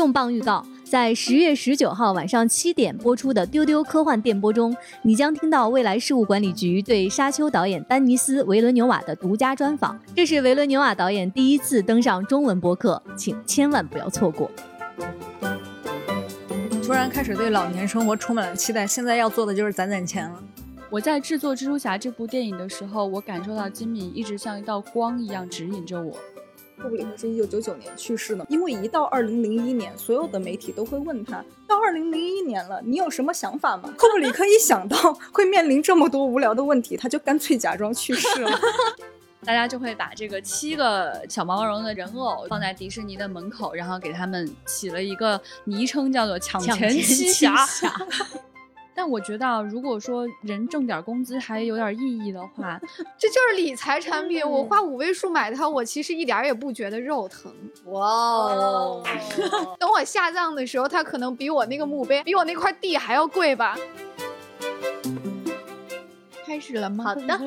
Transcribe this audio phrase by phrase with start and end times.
[0.00, 10.00] 重磅预告，在十月十九号晚上七点播出的《丢丢科幻电波》中，你将听到未来事务管理局对《沙丘》导演丹尼斯·维伦纽瓦的独家专访。
[10.16, 14.50] 这是维伦纽瓦导演第一次登上中文播客，请千万不要错过。
[16.82, 20.42] 突然开始对老年生活充满了期待，现在要做的就是攒攒钱了。
[20.88, 26.16] 我在制作《蜘蛛侠》这部电影的时候，我感受到金敏一直像一道光一样指引着我。
[26.80, 33.92] 库布里克是一九九九年去世的，因为一到二零零一年，所有的媒体都会问他，到二零零一年了，你有什么想法吗？
[33.98, 34.96] 库布里克一想到
[35.30, 38.50] 会面临这么多无聊的问题，他就干脆假装去世了。
[39.44, 47.54] 大家就会把这个七个小毛茸茸的人偶放在迪士尼的门口，然后给他们起了一个昵称，叫做“抢钱七侠”。
[49.00, 52.78] 但我觉得，如果说人挣点工资还有点意义的话，
[53.16, 54.46] 这就是理财产品。
[54.46, 57.50] 我花五位数买它，我其实一点也不觉得肉疼。
[57.86, 59.02] 哇哦！
[59.80, 63.74] 等我下葬的时候，它可能比我那个墓碑、比我那块地还要贵吧？
[66.44, 67.04] 开始了吗？
[67.04, 67.40] 好的。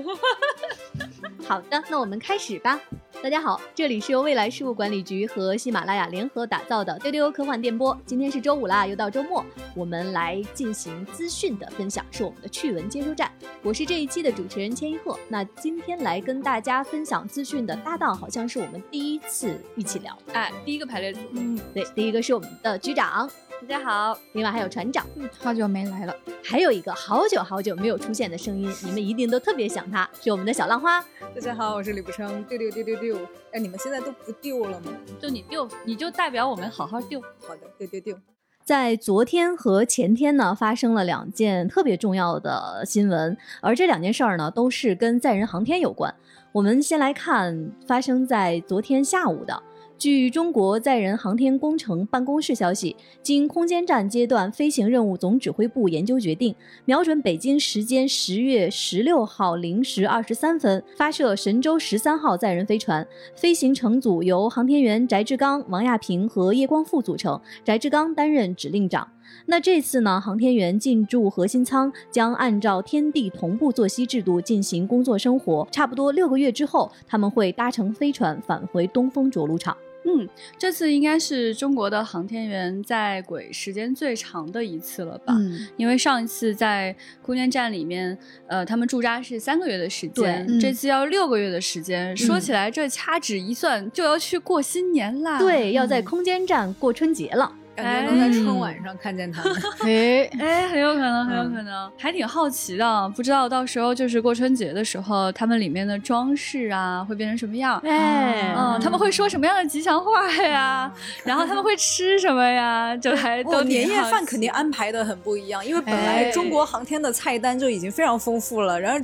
[1.47, 2.80] 好的，那我们开始吧。
[3.23, 7.97] 大家好，这里是由未来事务管理局和喜马拉雅联合打造的丢丢科幻电波。
[8.05, 13.31] 今天是周五啦，又到周末，我们来进行资讯的分享，是我们的趣闻接收站。
[13.61, 15.17] 我是这一期的主持人千一鹤。
[15.29, 20.17] 那今天来跟大家分享资讯的搭档，好像是我们第一次一起聊。
[20.33, 23.31] 哎，第一个排列组，嗯，对，第一个是我们的局长。
[23.66, 26.14] 大家好，另外还有船长，嗯好久没来了。
[26.44, 31.02] 还有一个好久好久没有出现的声音，你们一定都特别想他，是我们的小浪花。
[31.33, 33.17] 大家好，我是李不生，丢丢丢丢丢。
[33.53, 34.91] 哎，你们现在都不丢了吗？
[35.17, 37.22] 就你丢，你就代表我们好好丢。
[37.47, 38.17] 好的，丢丢丢。
[38.66, 46.14] 在昨天和前天呢，发生了两件特别重要的新闻，而这两件事儿呢，都是跟载人航天有关。
[46.52, 49.64] 我们先来看发生在昨天下午的。
[50.04, 63.08] 据中国载人航天工程办公室消息，经空间站阶段飞行任务总指挥部研究决定，瞄准北京时间十月十六号零时二十三分发射神舟十三号载人飞船。
[63.34, 69.08] 飞行乘组由航天员翟志刚、王亚平和叶光富组成，翟志刚担任指令长。
[69.46, 75.66] 那这次呢，航天员进驻核心舱，将按照天地同步作息制度进行工作生活。
[75.72, 79.74] 差不多六个月之后，他们会搭乘飞船返回东风着陆场。
[80.06, 80.28] 嗯，
[80.58, 85.34] 这次应该是中国的航天员在轨时间最长的一次了吧？
[85.38, 92.16] 嗯，因为上一次在空间站里面，呃，他们驻扎是三个月的时间，这次要六个月的时间。
[92.18, 95.40] 说起来，这掐指一算，就要去过新年啦。
[95.40, 97.53] 对，要在空间站过春节了。
[97.75, 107.79] 感觉能在春晚上看见他们， 哎 哎，很有可能，很有可能，还挺好奇的，不知道到时候就是过春节的时候，他们里面的装饰啊会变成什么样？
[107.85, 110.91] 哎，嗯，他们会说什么样的吉祥话呀？
[111.25, 112.95] 然后他们会吃什么呀？
[112.97, 119.00] 就还都年夜饭肯定安排的很不一样，因为本来中国航天的菜单就已经非常丰富了，然后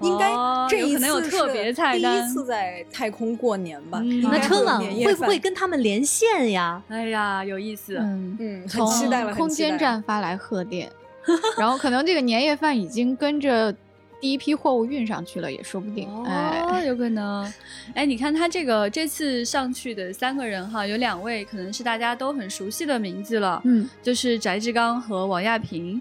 [0.00, 0.32] 应该
[0.68, 4.00] 这一次有特别菜单，第一次在太空过年吧？
[4.22, 6.82] 那春晚会不会跟他们连线呀？
[6.88, 8.00] 哎呀，有意思。
[8.38, 9.34] 嗯，很期待了。
[9.34, 10.90] 空间站发来贺电，
[11.58, 13.74] 然后可能这个年夜饭已经跟着
[14.20, 16.08] 第一批货物运上去了，也说不定。
[16.08, 17.52] 哦，有可能。
[17.94, 26.00] 哎，你看他这个这次上去的三个人哈，有两位可能是大家都很熟悉的名字了，嗯，就是翟志刚和王亚平。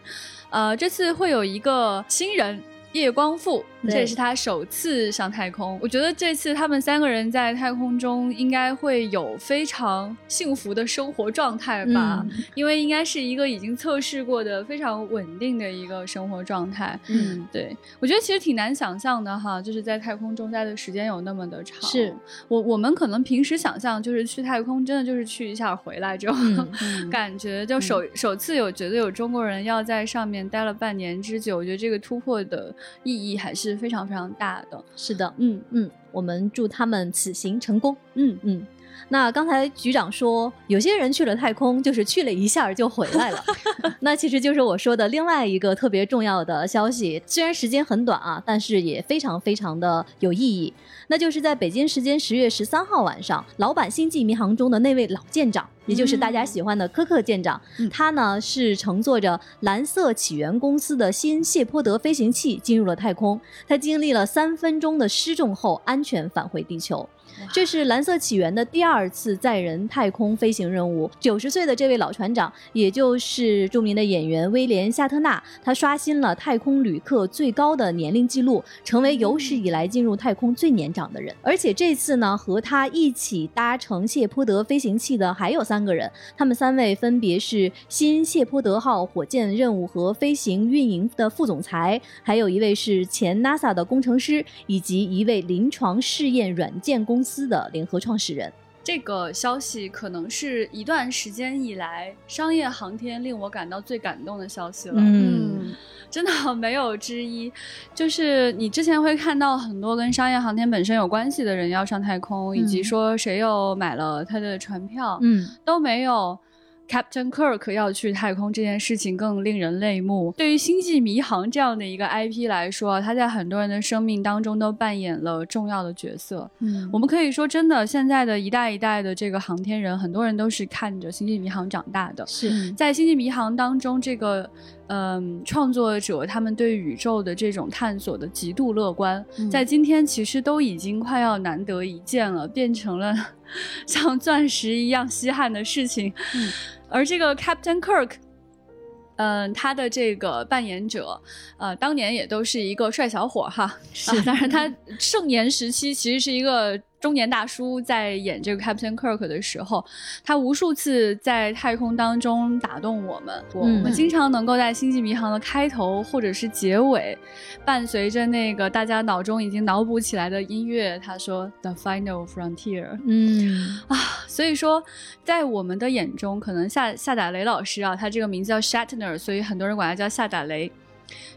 [0.49, 2.61] 呃，这次会有一个新人。
[2.93, 5.77] 叶光富，这也是他首次上太空。
[5.81, 16.97] 我觉得这次他们三个人在太空中应该会有非常幸福的生活状态吧，因为应该是一个已经测试过的非常稳定的一个生活状态。
[17.09, 21.81] 嗯，对，我觉得其实挺难想象的哈，就是在太空中待的时间有那么的长。
[21.81, 22.15] 是
[22.47, 26.67] 我我们可能平时想象就是去太空，真的就是去一下回来这种
[27.11, 27.65] 感觉。
[27.65, 32.73] 就首首次有觉得有中国人要在上面待了半年之久，我觉得这个突破的。
[33.03, 38.65] 意义还是非常非常大的，是的，嗯嗯，我们祝他们此行成功，嗯嗯。
[39.09, 43.43] 那刚才局长说，有些人去了太空，就是去了一下就回来了，
[43.99, 50.73] 那其实就是我说的另外一个特别重要的消息，虽然时间很短啊，但是也非常非常的有意义。
[51.13, 55.69] 那就是在北京时间十月十三号晚上，老版星际迷航中的那位老舰长。
[55.85, 57.61] 也就是大家喜欢的科克舰长，
[57.91, 63.39] 他呢是乘坐着蓝色起源公司的新谢泼德飞行器进入了太空。
[63.67, 67.07] 他经历了三分钟的失重后，安全返回地球。
[67.51, 71.09] 这是蓝色起源的第二次载人太空飞行任务。
[71.19, 81.35] 九十岁的这位老船长，也就是著名的演员威廉·夏特纳，他刷新了太空旅客最高的年龄记录，成为有史以来进入太空最年长的人。
[81.41, 98.53] 而且这次呢，和他一起搭乘谢泼德飞行器的还有三个人，他们三位分别是新谢泼德号火箭任务和飞行运营的副总裁，还有一位是前 NASA 的工程师，以及一位临床试验软件公司的联合创始人。
[98.85, 104.95] 这个消息可能是一段时间以来商业航天令我感到最感动的消息了。
[104.97, 105.73] 嗯，
[106.13, 107.51] 真的没有之一。
[107.95, 116.37] 就是你之前会看到很多跟商业航天本身有关系的人要上太空，以及说谁又买了他的船票，嗯，都没有。
[116.87, 120.33] Captain Kirk 要去太空这件事情更令人泪目。
[120.37, 126.49] 对于《星际迷航》这样的一个 IP 来说，它在很多人的生命当中都扮演了重要的角色。
[126.59, 132.25] 嗯，我们可以说，真的，现在的一代一代的这个航天人，很多人都是看着《星际迷航》长大的。
[132.27, 134.49] 是在《星际迷航》当中，这个。
[134.87, 143.15] 嗯，创作者他们对宇宙的这种探索的极度乐观，在今天其实都已经快要难得一见了，变成了
[143.87, 146.13] 像钻石一样稀罕的事情。
[146.89, 148.11] 而这个 Captain Kirk，
[149.17, 151.19] 嗯，他的这个扮演者，
[151.57, 156.79] 呃，当年也都是一个帅小伙哈，是，当然他盛年时期其实是一个。
[157.03, 159.83] 中年大叔在演这个 Captain Kirk 的时候，
[160.23, 163.43] 他无数次在太空当中打动我们。
[163.53, 167.17] 我们经常能够在《星际迷航》的开头或者是结尾，
[167.65, 172.97] 伴随着那个大家脑中已经脑补起来的音乐，他说 “The Final Frontier”。
[173.05, 174.81] 嗯啊，所以说，
[175.25, 180.71] 在我们的眼中，可能夏夏打雷老师啊，他这个名字叫 Shatner，所以很多人管他叫夏打雷。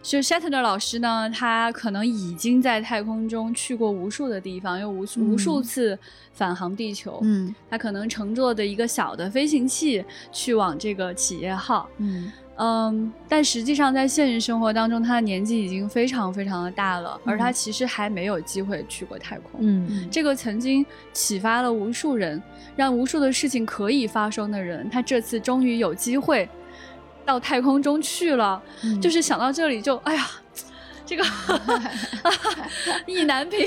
[0.02, 5.98] 就 Shatner 老师呢，他可能已经在太空中去过无数的地方，又无无数次
[6.32, 7.18] 返航地球。
[7.22, 11.88] 嗯，他可能乘坐的一个小的飞行器去往这个企业号。
[11.98, 19.60] 嗯嗯，但实际上在现实生活当中，他的年纪已经非常非常的大了，而他其实还没有机会去过太空。
[19.60, 22.42] 嗯，这个曾经启发了无数人，
[22.74, 26.48] 让无数的事情可以发生的人，他这次终于有机会。
[27.26, 28.62] 到太空中去了，
[29.02, 30.26] 就是想到这里就哎呀，
[31.04, 31.24] 这个
[33.06, 33.66] 意难平。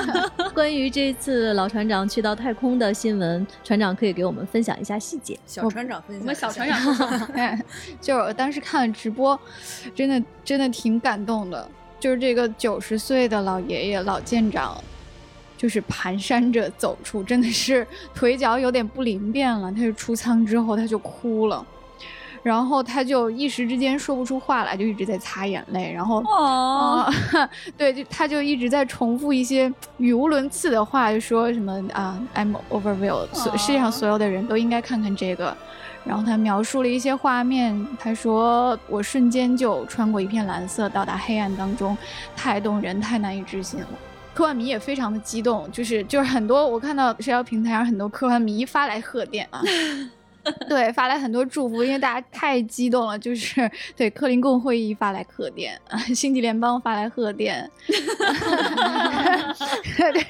[0.54, 5.38] 关于这次老船长去到太空的新闻，船长可以给我们分享一下细节。
[5.46, 7.60] 小船长分享，我们小船长，
[8.00, 9.38] 就是我当时看了直播，
[9.94, 11.68] 真的真的挺感动的。
[11.98, 14.82] 就是这个九十岁的老爷爷老舰长，
[15.56, 19.70] 就是蹒跚着走出，真的是腿脚有点不灵便了。
[19.70, 21.64] 他就出舱之后，他就哭了。
[22.42, 25.92] 然后他就一时之间说不出话来，就一直在擦眼泪。
[25.92, 27.12] 然后，哦，
[27.76, 35.56] 对，就他就一直在重复一些语无伦次的话，就说什么啊，I'm overwhelmed，世界上所有的人都应该看看这个。
[36.02, 41.94] 然后他描述了一些画面，他说我瞬间就穿过一片蓝色，到达黑暗当中，
[42.34, 43.86] 太动人，太难以置信了。
[44.32, 49.60] 科幻迷也非常的激动，就是就是很多我看到社交平台上很多科幻迷发来贺电啊。
[50.68, 53.18] 对，发来很多祝福，因为大家太激动了。
[53.18, 57.70] 就是对克林贡会议发来贺电啊，星际联邦发来贺电，
[59.96, 60.26] 对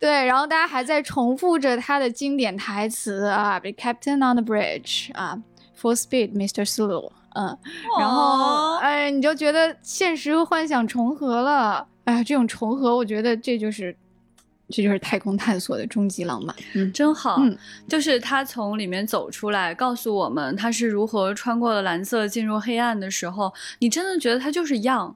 [0.00, 5.38] 对，然后大家还在重复着他的经典台词啊，Be Captain on the bridge 啊
[5.80, 6.64] ，Full speed, Mr.
[6.64, 7.58] Sulu，嗯，
[7.98, 13.96] 然后哎，你就觉得现实和幻想重合了，哎，这种重合，我觉得这就是。
[14.70, 17.36] 这就是太空探索的终极浪漫，嗯，真好。
[17.40, 17.56] 嗯，
[17.88, 25.14] 就是他从里面走出来，告诉我们他是如何穿过了蓝色进入黑暗的时候，你真的觉得他就是 young，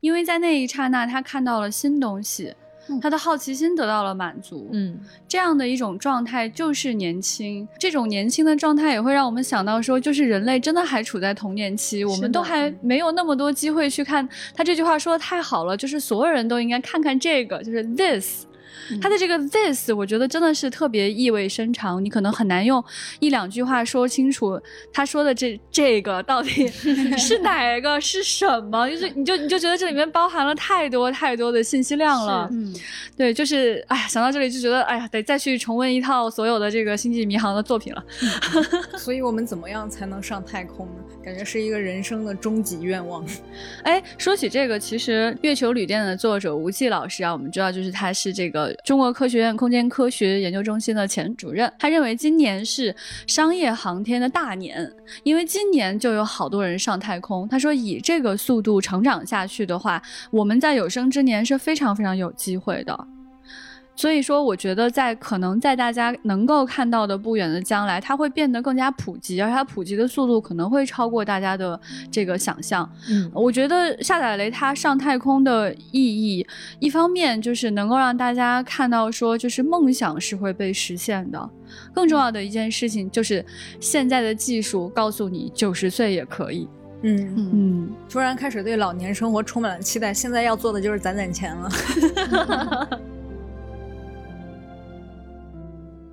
[0.00, 2.52] 因为在那一刹那他看到了新东西，
[3.00, 4.68] 他的好奇心得到了满足。
[4.72, 4.98] 嗯，
[5.28, 14.28] 这样的一种状态就是年轻，这种年轻的状态也会让我们想到说，就是人类真的还处在童年期，我们都还没有那么多机会去看。
[14.52, 18.46] 他这句话说的太好了，就是所有人都应该看看这个，就是 this。
[19.00, 22.82] 他的这个 this，我觉得真的是特别意味深长，你可能很难用
[23.18, 24.60] 一两句话说清楚
[24.92, 26.66] 他说的这这个到底
[27.18, 32.48] 是哪个是什么，就是你就你就觉得这里面包含了太多太多的信息量了。
[32.52, 32.74] 嗯，
[33.16, 38.04] 对，就是哎呀，想到这里就觉得哎呀，得再去重温一套所有的这个星际迷航的作品了。
[38.98, 41.02] 所以我们怎么样才能上太空呢？
[41.22, 43.24] 感觉是一个人生的终极愿望。
[43.82, 48.74] 哎，说起这个，其实月球旅店的作者吴忌老师啊，我们知道就是他是这个。
[48.84, 52.94] 中国科学院空间科学研究中心的前主任，他认为今年是
[53.26, 54.90] 商业航天的大年，
[55.22, 57.48] 因为今年就有好多人上太空。
[57.48, 63.06] 他说，以这个速度成长下去的话，我们在有生之年是非常非常有机会的。
[64.00, 71.78] 所以说，我觉得在可能在大家能够看到的不远的将来，它会变得更加普及，而它普及的速度可能会超过大家的
[72.10, 72.90] 这个想象。
[73.10, 76.46] 嗯，我觉得下载雷它上太空的意义，
[76.78, 81.50] 一方面就是能够让大家看到说，就是梦想是会被实现的。
[81.92, 83.44] 更重要的一件事情就是，
[83.80, 86.66] 现在的技术告诉你，九十岁也可以。
[87.02, 90.14] 嗯嗯，突然开始对老年生活充满了期待。
[90.14, 91.68] 现在要做的就是攒攒钱了。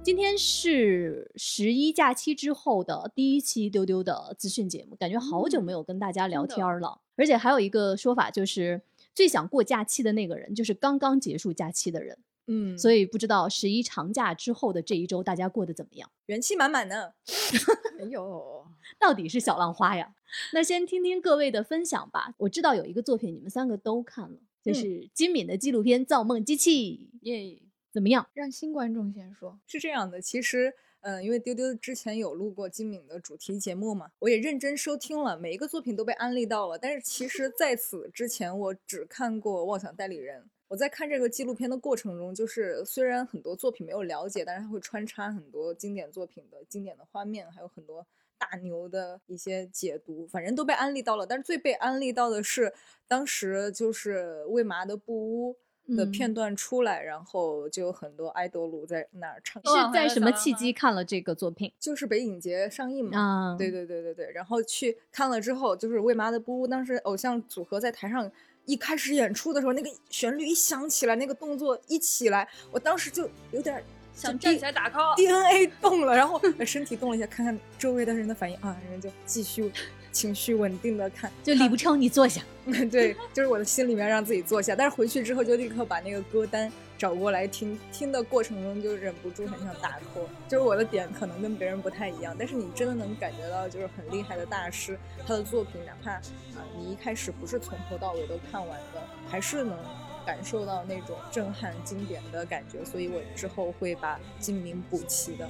[0.08, 7.02] 今天是十一假期之后的第一期丢丢的资讯节目，感觉好久没有跟大家聊天了。
[7.18, 8.82] 而且还有一个说法，就是
[9.14, 12.18] 最想过假期的那个人，就是刚刚结束假期的人。
[12.46, 16.10] 嗯，所以不知道十一长假之后的这一周，大家过得怎么样？
[16.28, 17.12] 元气满满呢。
[18.00, 18.66] 哎呦，
[18.98, 20.16] 到底是小浪花呀？
[20.54, 22.34] 那先听听各位的分享吧。
[22.38, 27.10] 我知道有一个作品你们三个都看了，就是金敏的纪录片《造梦机器》。
[27.24, 27.60] 耶，
[27.98, 28.30] 怎么样？
[28.36, 29.58] 让新观众先说。
[29.66, 36.78] 是这样的，其实，嗯，因为丢丢之前有录过金敏的主题节目嘛，我也认真收听了，每一个作品都被安利到了。
[36.78, 40.44] 但是其实在此之前，我只看过《妄想代理人》。
[40.68, 48.06] 我在看这个纪录片的过程中，就是虽然很多作品没有了解，但是它会穿插很多经典作品的经典的画面，还有很多
[48.38, 51.26] 大牛的一些解读，反正都被安利到了。
[51.26, 52.72] 但是最被安利到的是
[53.08, 55.56] 当时就是魏麻的布屋
[55.96, 59.62] 的片段出来，然后就有很多爱豆鲁在那儿唱。
[59.64, 61.72] 是在什么契机看了这个作品？
[61.80, 63.20] 就是北影节上映嘛。
[63.20, 64.32] 啊，对对对对对。
[64.32, 68.32] 然后去看了之后，就是魏麻的不屋，当时偶像组合在台上。
[68.66, 73.82] 一开始演出的时候，那个旋律一响起来，那个动作一起来，我当时就有点
[74.14, 75.16] 想站起来打 call。
[75.16, 79.72] DNA 动了，然后 身体动了一下，看看周围的人的反应啊，人就继续
[80.18, 81.32] 情绪稳定的看。
[81.44, 82.42] 就李不成，你坐下。
[82.92, 86.72] 对，就是我的心里面让自己坐下，但是回去之后就立刻把那个歌单。
[86.98, 94.98] 找过来听听的过程中就忍不住很想打 call，就是我的点可能跟别人不太一样，但是你真的能感觉到就是很厉害的大师，
[95.28, 99.78] 他的作品哪怕啊你一开始不是从头到尾都看完的，还是能
[100.26, 105.48] 感受到那种震撼经典的感觉，所以我之后会把精明补齐的。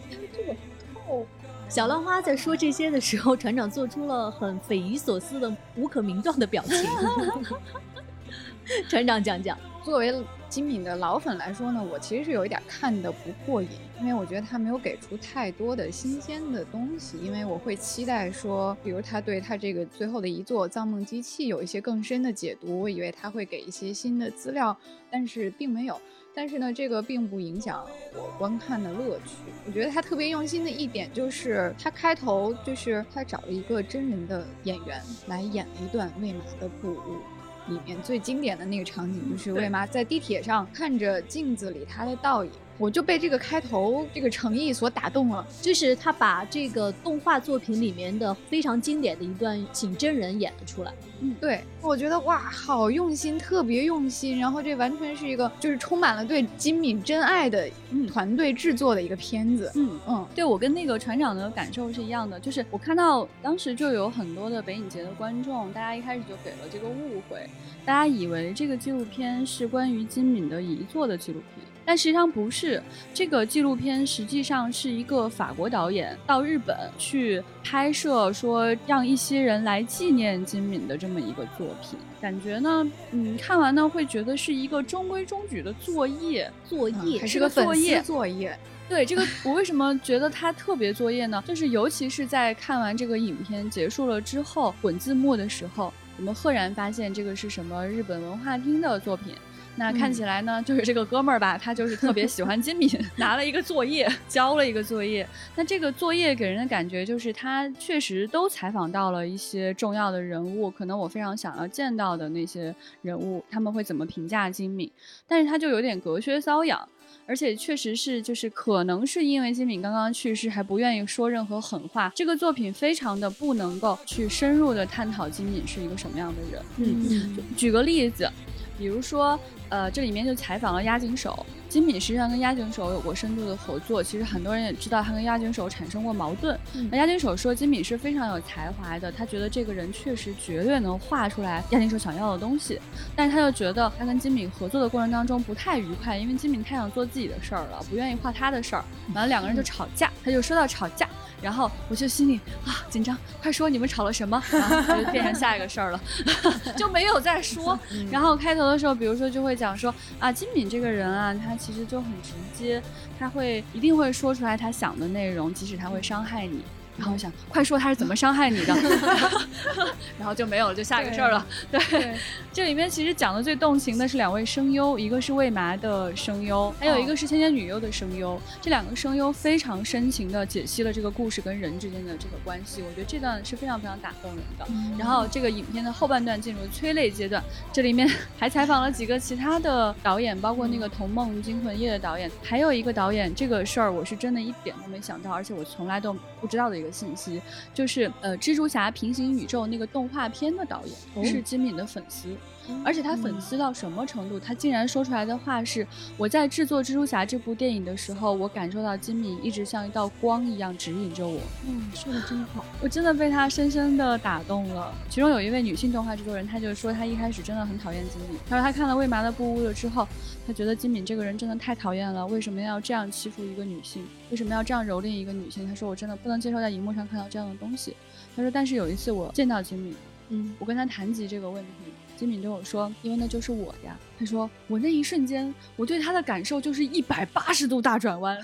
[1.08, 1.26] 哦，
[1.70, 6.78] 小浪花在说这些的时候，船长做出了很匪夷所思的无可名状的表情。
[8.90, 10.14] 船长讲讲，作为。
[10.50, 13.68] 金敏的老粉来说呢，我其实是有一点看的不过瘾，
[14.00, 17.18] 因为我觉得他没有给出太多的新鲜的东西。
[17.22, 24.76] 因为我会期待说，比如他对他这个最后的一座造梦机器有一些更深的解读，我以为他会给一些新的资料，
[25.12, 26.00] 但是并没有。
[26.38, 29.38] 但是呢，这个并不影响我观看的乐趣。
[29.66, 37.18] 我觉得他特别用心的一点就是，他开头就是他找了一个真人的演员来演了一段魏玛的布舞。
[37.70, 42.52] 里面最经典的那个场景就是魏妈在地铁上看着镜子里她的倒影。
[42.78, 50.94] 我就被这个开头这个诚意所打动了，就是他把这个动画作品里面的非常经典的一段请真人演了出来。
[51.20, 54.38] 嗯，对，我觉得哇，好用心，特别用心。
[54.38, 57.68] 然后这完全是一个就是充满了对金敏真爱的
[58.08, 59.72] 团队制作的一个片子。
[59.74, 67.50] 嗯嗯，对我跟那个船长的感受是一样的，就是我看到当时就有很多的北影节的观众，大家一开始就给了这个误会，
[67.84, 71.66] 大家以为这个纪录片是关于金敏的遗作的纪录片。
[71.88, 81.98] 但实际上不是，这个纪录片实际上是一个法国导演到日本去拍摄，说让一些人来纪念金敏的这么一个作品。
[82.20, 88.54] 感觉呢，嗯，看完呢会觉得是一个中规中矩的作业，作业还是个作业，作业。
[88.90, 91.42] 对这个， 我为什么觉得它特别作业呢？
[91.48, 99.34] 就是尤其是在看完这个影片结束了之后，滚字幕的时候，我们赫然发现这个是什么日本文化厅的作品。
[99.80, 105.26] 那看起来呢，就是这个哥们儿吧，他就是特别喜欢金敏， 拿了一个作业，交了一个作业。
[105.56, 114.92] 那这个作业给人的感觉就是他确实都采访到了一些重要的人物，可能我非常想要见到的那些人物，他们会怎么评价金敏？
[115.28, 116.90] 但是他就有点隔靴搔痒，
[117.28, 122.12] 而且确实是就是可能是因为金敏刚刚去世，还不愿意说任何狠话。
[122.16, 126.66] 这个作品非常的不能够去深入的探讨金敏是一个什么样的人。
[126.78, 128.28] 嗯，举个例子。
[128.78, 134.04] 比如说，呃，这里面就采访了押井守，金敏实际上跟押井守有过深度的合作。
[134.04, 136.58] 其实很多人也知道他跟押井守产生过矛盾。
[136.92, 142.80] 那押井守说金敏是非常有才华的，他觉得这个人确实绝对能画出来押井守想要的东西。
[143.16, 148.86] 但是他又觉得他跟金敏合作的过程当中不太愉快，因为金敏太想做自己的事儿了，不愿意画他的事儿。
[149.14, 151.10] 完了两个人就吵架，他就说到吵架。
[151.42, 154.42] 然后我就心里啊紧张，快说你们吵了什么？
[154.52, 156.02] 然后就变成下一个事儿了，
[156.76, 157.78] 就没有再说。
[158.12, 162.82] 然后开头的时候，比如说就会讲说啊，金敏这个人啊，他其实就很直接，
[163.20, 166.64] 他会一定会说出来他想的内容，即使他会伤害你。
[166.98, 168.76] 然后我想，快说他是怎么伤害你的，
[170.18, 171.46] 然后就没有了，就下一个事儿了。
[171.72, 171.80] 对，
[172.52, 178.42] 这里面其实讲的最动情的是两位声优，一个是魏麻的声优，还有一个是千千女优的声优。
[178.60, 184.66] 这两个声优非常深情的解析了这个故事跟人之间的这个关系，我觉得这段是非常非常打动人的。
[184.98, 196.12] 然后这个影片的后半段进入催泪阶段，这里面 还采访了几个其他的导演，包括那个《童梦惊魂夜》的导演，还有一个导演，这个事儿我是真的一点都没想到，而且我从来都
[196.42, 196.87] 不知道的一个。
[196.92, 197.42] 信息
[197.74, 202.36] 就是呃，蜘蛛侠平行宇宙那个动画片的导演是金敏的粉丝，
[202.84, 204.40] 而且他粉丝到什么程度？
[204.40, 205.86] 他竟然说出来的话是：
[206.18, 211.40] 我在制作蜘蛛侠这部电影的时候，我感受到金敏一直像一道光一样指引着我。
[211.68, 214.94] 嗯，说的真好，我真的被他深深的打动了。
[215.10, 220.08] 其中有一位女性动画制作人，她就说她一开始真的很讨厌金敏，她说她看了《未麻的布屋》了之后，
[220.46, 224.04] 她觉得金敏这个人真的太讨厌了，为什么要这样欺负一个女性？
[224.30, 225.68] 为什么要这样蹂躏一个女性？
[225.68, 227.96] 她说我真的不能接受在荧幕上看到这样的东西。
[228.36, 229.96] 她说，但是有一次我见到金敏，
[230.30, 231.70] 嗯，我跟他谈及这个问题，
[232.18, 233.98] 金敏对我说，因为那就是我呀。
[234.20, 238.38] 他说，我那一瞬间，我对他的感受就是一百八十度大转弯。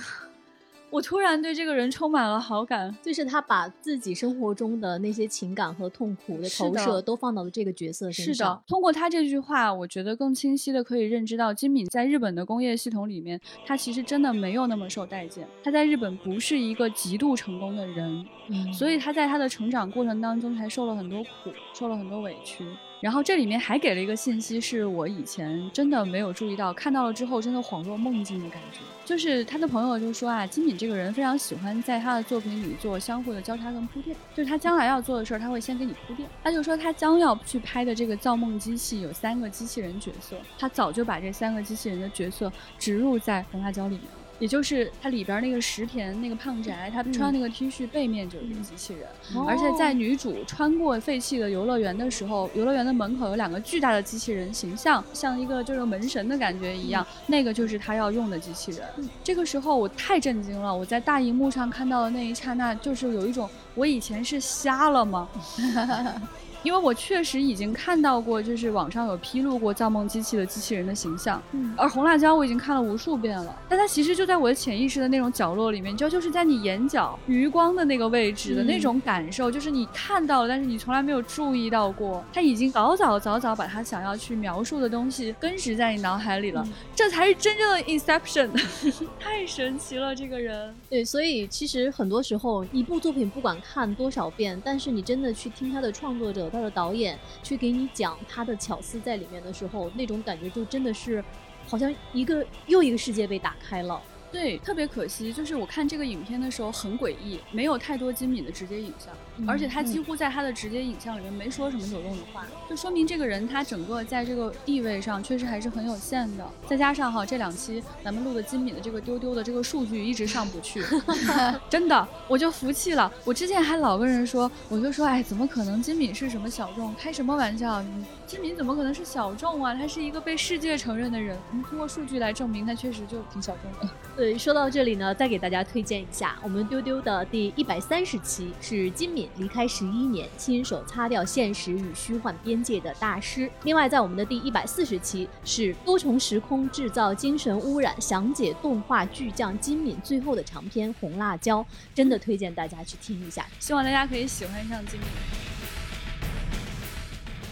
[0.93, 8.35] 我突然对这个人充满了好感，就是他把自己生活中的那些情感和痛苦的投射都放到了这个角色身上。
[8.35, 15.47] 是的，通过他这句话，我觉得更清晰的可以认知到金敏在日本的工业系统里面，他其实真的没有那么受待见。
[15.63, 18.23] 他在日本不是一个极度成功的人，
[18.71, 22.63] 所以他在他的成长过程当中才受了很多苦，受了很多委屈。
[23.03, 28.79] 然后这里面还给了一个信息，是我以前真的没有注意到，看到了之后真的恍若梦境的感觉。
[29.03, 36.29] 就是他的朋友就说啊，金敏这个人非常喜欢在他的作品里做相互的交叉跟铺垫，就是他将来要做的事儿，他会先给你铺垫。
[36.41, 44.22] 他就说他将要去拍的这个造梦机器有三个机器人角色，他早就把这三个机器人的角色植入在红辣椒里面了。
[44.43, 49.07] 也就是它里边那个石田那个胖宅，他穿那个 T 恤背面就是一个机器人，
[49.47, 58.85] 而且在女主穿过废弃的游乐园的时候，游乐园的门口有两个巨大的机器人形象，像一个就是门神的感觉一样，那个就是他要用的机器人。
[59.23, 65.29] 这个时候我太震惊了，我在大荧幕上看到的那一刹那，就是有一种我以前是瞎了吗？
[66.63, 88.49] 因为我确实已经看到过，就是网上有披露过造梦机器的机器人的形象，嗯，而红辣椒我已经看了无数遍了，但它其实就在我的潜意识的那种角落里面，你知道，就是在你眼角余光的那个位置的那种感受，就是你看到了，但是你从来没有注意到过，他已经早早早早把他想要去描述的东西根植在你脑海里了，这才是真正的 inception，
[89.19, 90.73] 太神奇了，这个人。
[90.89, 96.49] 对，所以其实很多时候一部作品不管看多少遍，但是你真的去听他的创作者。
[96.53, 101.23] 他的导演去给你讲他的巧思在里面的时候，那种感觉就真的是，
[101.67, 103.99] 好像一个又一个世界被打开了。
[104.31, 109.11] 对，特别可惜，就是我看这个影片的时候很诡异，没有太多精敏的直接影像，
[109.47, 116.47] 而且他几乎在他的直接影像里面没说什么有用的话，就说明这个人他整个在这个地位上确实还是很有限的。
[116.67, 120.83] 再加上哈，这两期咱们录的金敏的这个丢丢的这个数据一直上不去，
[121.69, 123.11] 真的我就服气了。
[123.23, 126.93] 我之前还老跟人说，我就说，哎，怎么可能金敏是什么小众？
[126.95, 127.83] 开什么玩笑？
[128.27, 129.73] 金敏怎么可能是小众啊？
[129.75, 133.93] 他是一个被世界承认的人，我们通过数据来证明他确实就挺小众的。
[134.15, 143.49] 对，说到这里呢，再给大家推荐一下我们丢丢的第一百三十期，是金敏离开十一年，亲手擦掉现实与虚幻边界的大师。
[143.63, 151.61] 另外，在我们的第一百四十期，是多重时空制造精神污染，详解动画巨匠金敏最后的长篇《红辣椒》，
[151.93, 155.07] 真的推荐大家去听一下，希望大家可以喜欢上金敏。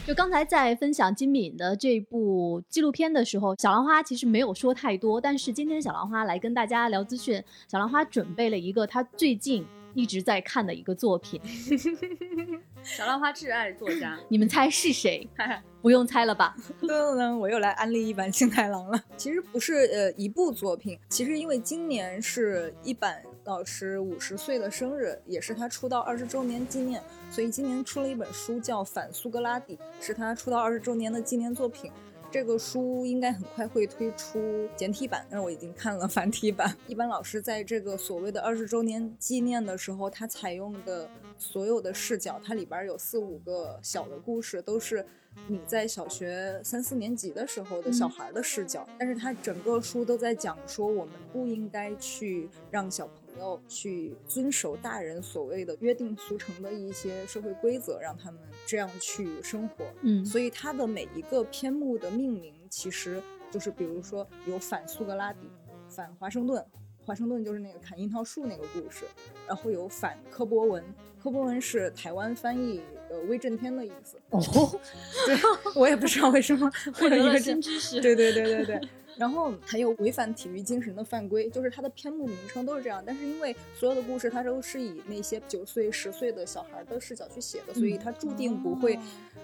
[0.03, 5.21] 就刚才在分享金敏的这部纪录片的时候，小兰花其实没有说太多。
[5.21, 11.39] 但是今天小兰花来跟大家聊资讯，小兰花准备了一个她最近一直在看的一个作品。
[12.84, 15.27] 小浪花挚爱作家，你们猜是谁？
[15.84, 16.56] 不用猜了吧？
[16.82, 18.99] 噔噔，我又来安利一版星太郎了。
[19.15, 31.91] 其实不是呃一部作品，其实因为今年是一版老师五十岁的生日，也是他出道二十周年纪念，所以今年出了一本书叫《反苏格拉底》，是他出道二十周年的纪念作品。
[32.32, 36.74] 这个书应该很快会推出简体版，但是我已经看了繁体版。
[36.88, 45.06] 一般老师在这个所谓的二十周年纪念的时候，他采用的所有的视角，它里边有四五个小的故事，都是
[45.48, 59.86] 你在小学三四年级的时候的小孩的视角，但是他整个书都在讲说，我们不应该去让小朋友去遵守大人所谓的约定俗成的一些社会规则，让他们这样去生活。
[60.02, 65.50] 嗯，所以他的每一个篇目的命名，其实就是比如说有反苏格拉底、
[65.88, 66.63] 反华盛顿。
[67.04, 69.06] 华盛顿就是那个砍樱桃树那个故事，
[69.47, 70.84] 然后有反柯博文，
[71.21, 74.17] 柯博文是台湾翻译呃威震天的意思。
[74.30, 74.39] 哦，
[75.26, 75.36] 对，
[75.76, 78.00] 我也不知道为什么会有一个新知识。
[78.00, 78.82] 对对对对对。
[79.21, 83.03] 然后还有违反体育精神的犯规，就是它的篇目名称都是这样。
[83.05, 88.97] 但是因为所有的故事它都是以那些九岁、十岁的小孩的视角去写的，所以它注定不会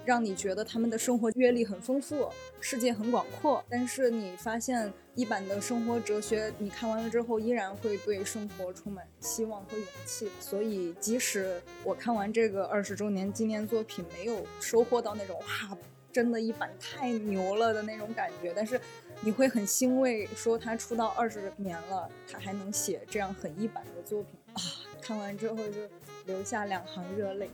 [0.03, 2.27] 让你觉得他们的生活阅历很丰富，
[2.59, 3.63] 世界很广阔。
[3.69, 10.27] 但是你发现一版的生活哲学，你看完了之后依然会对生活充满希望和勇气。
[10.39, 15.77] 所以即使我看完这个二十周年纪念作品，没有收获到那种哇，
[16.11, 18.81] 真的一版太牛了的那种感觉，但是。
[19.21, 24.61] 你会很欣慰，说他出道二十年了，他还能写这样很一般的作品啊！
[25.01, 25.79] 看完之后就
[26.25, 27.49] 流下两行热泪。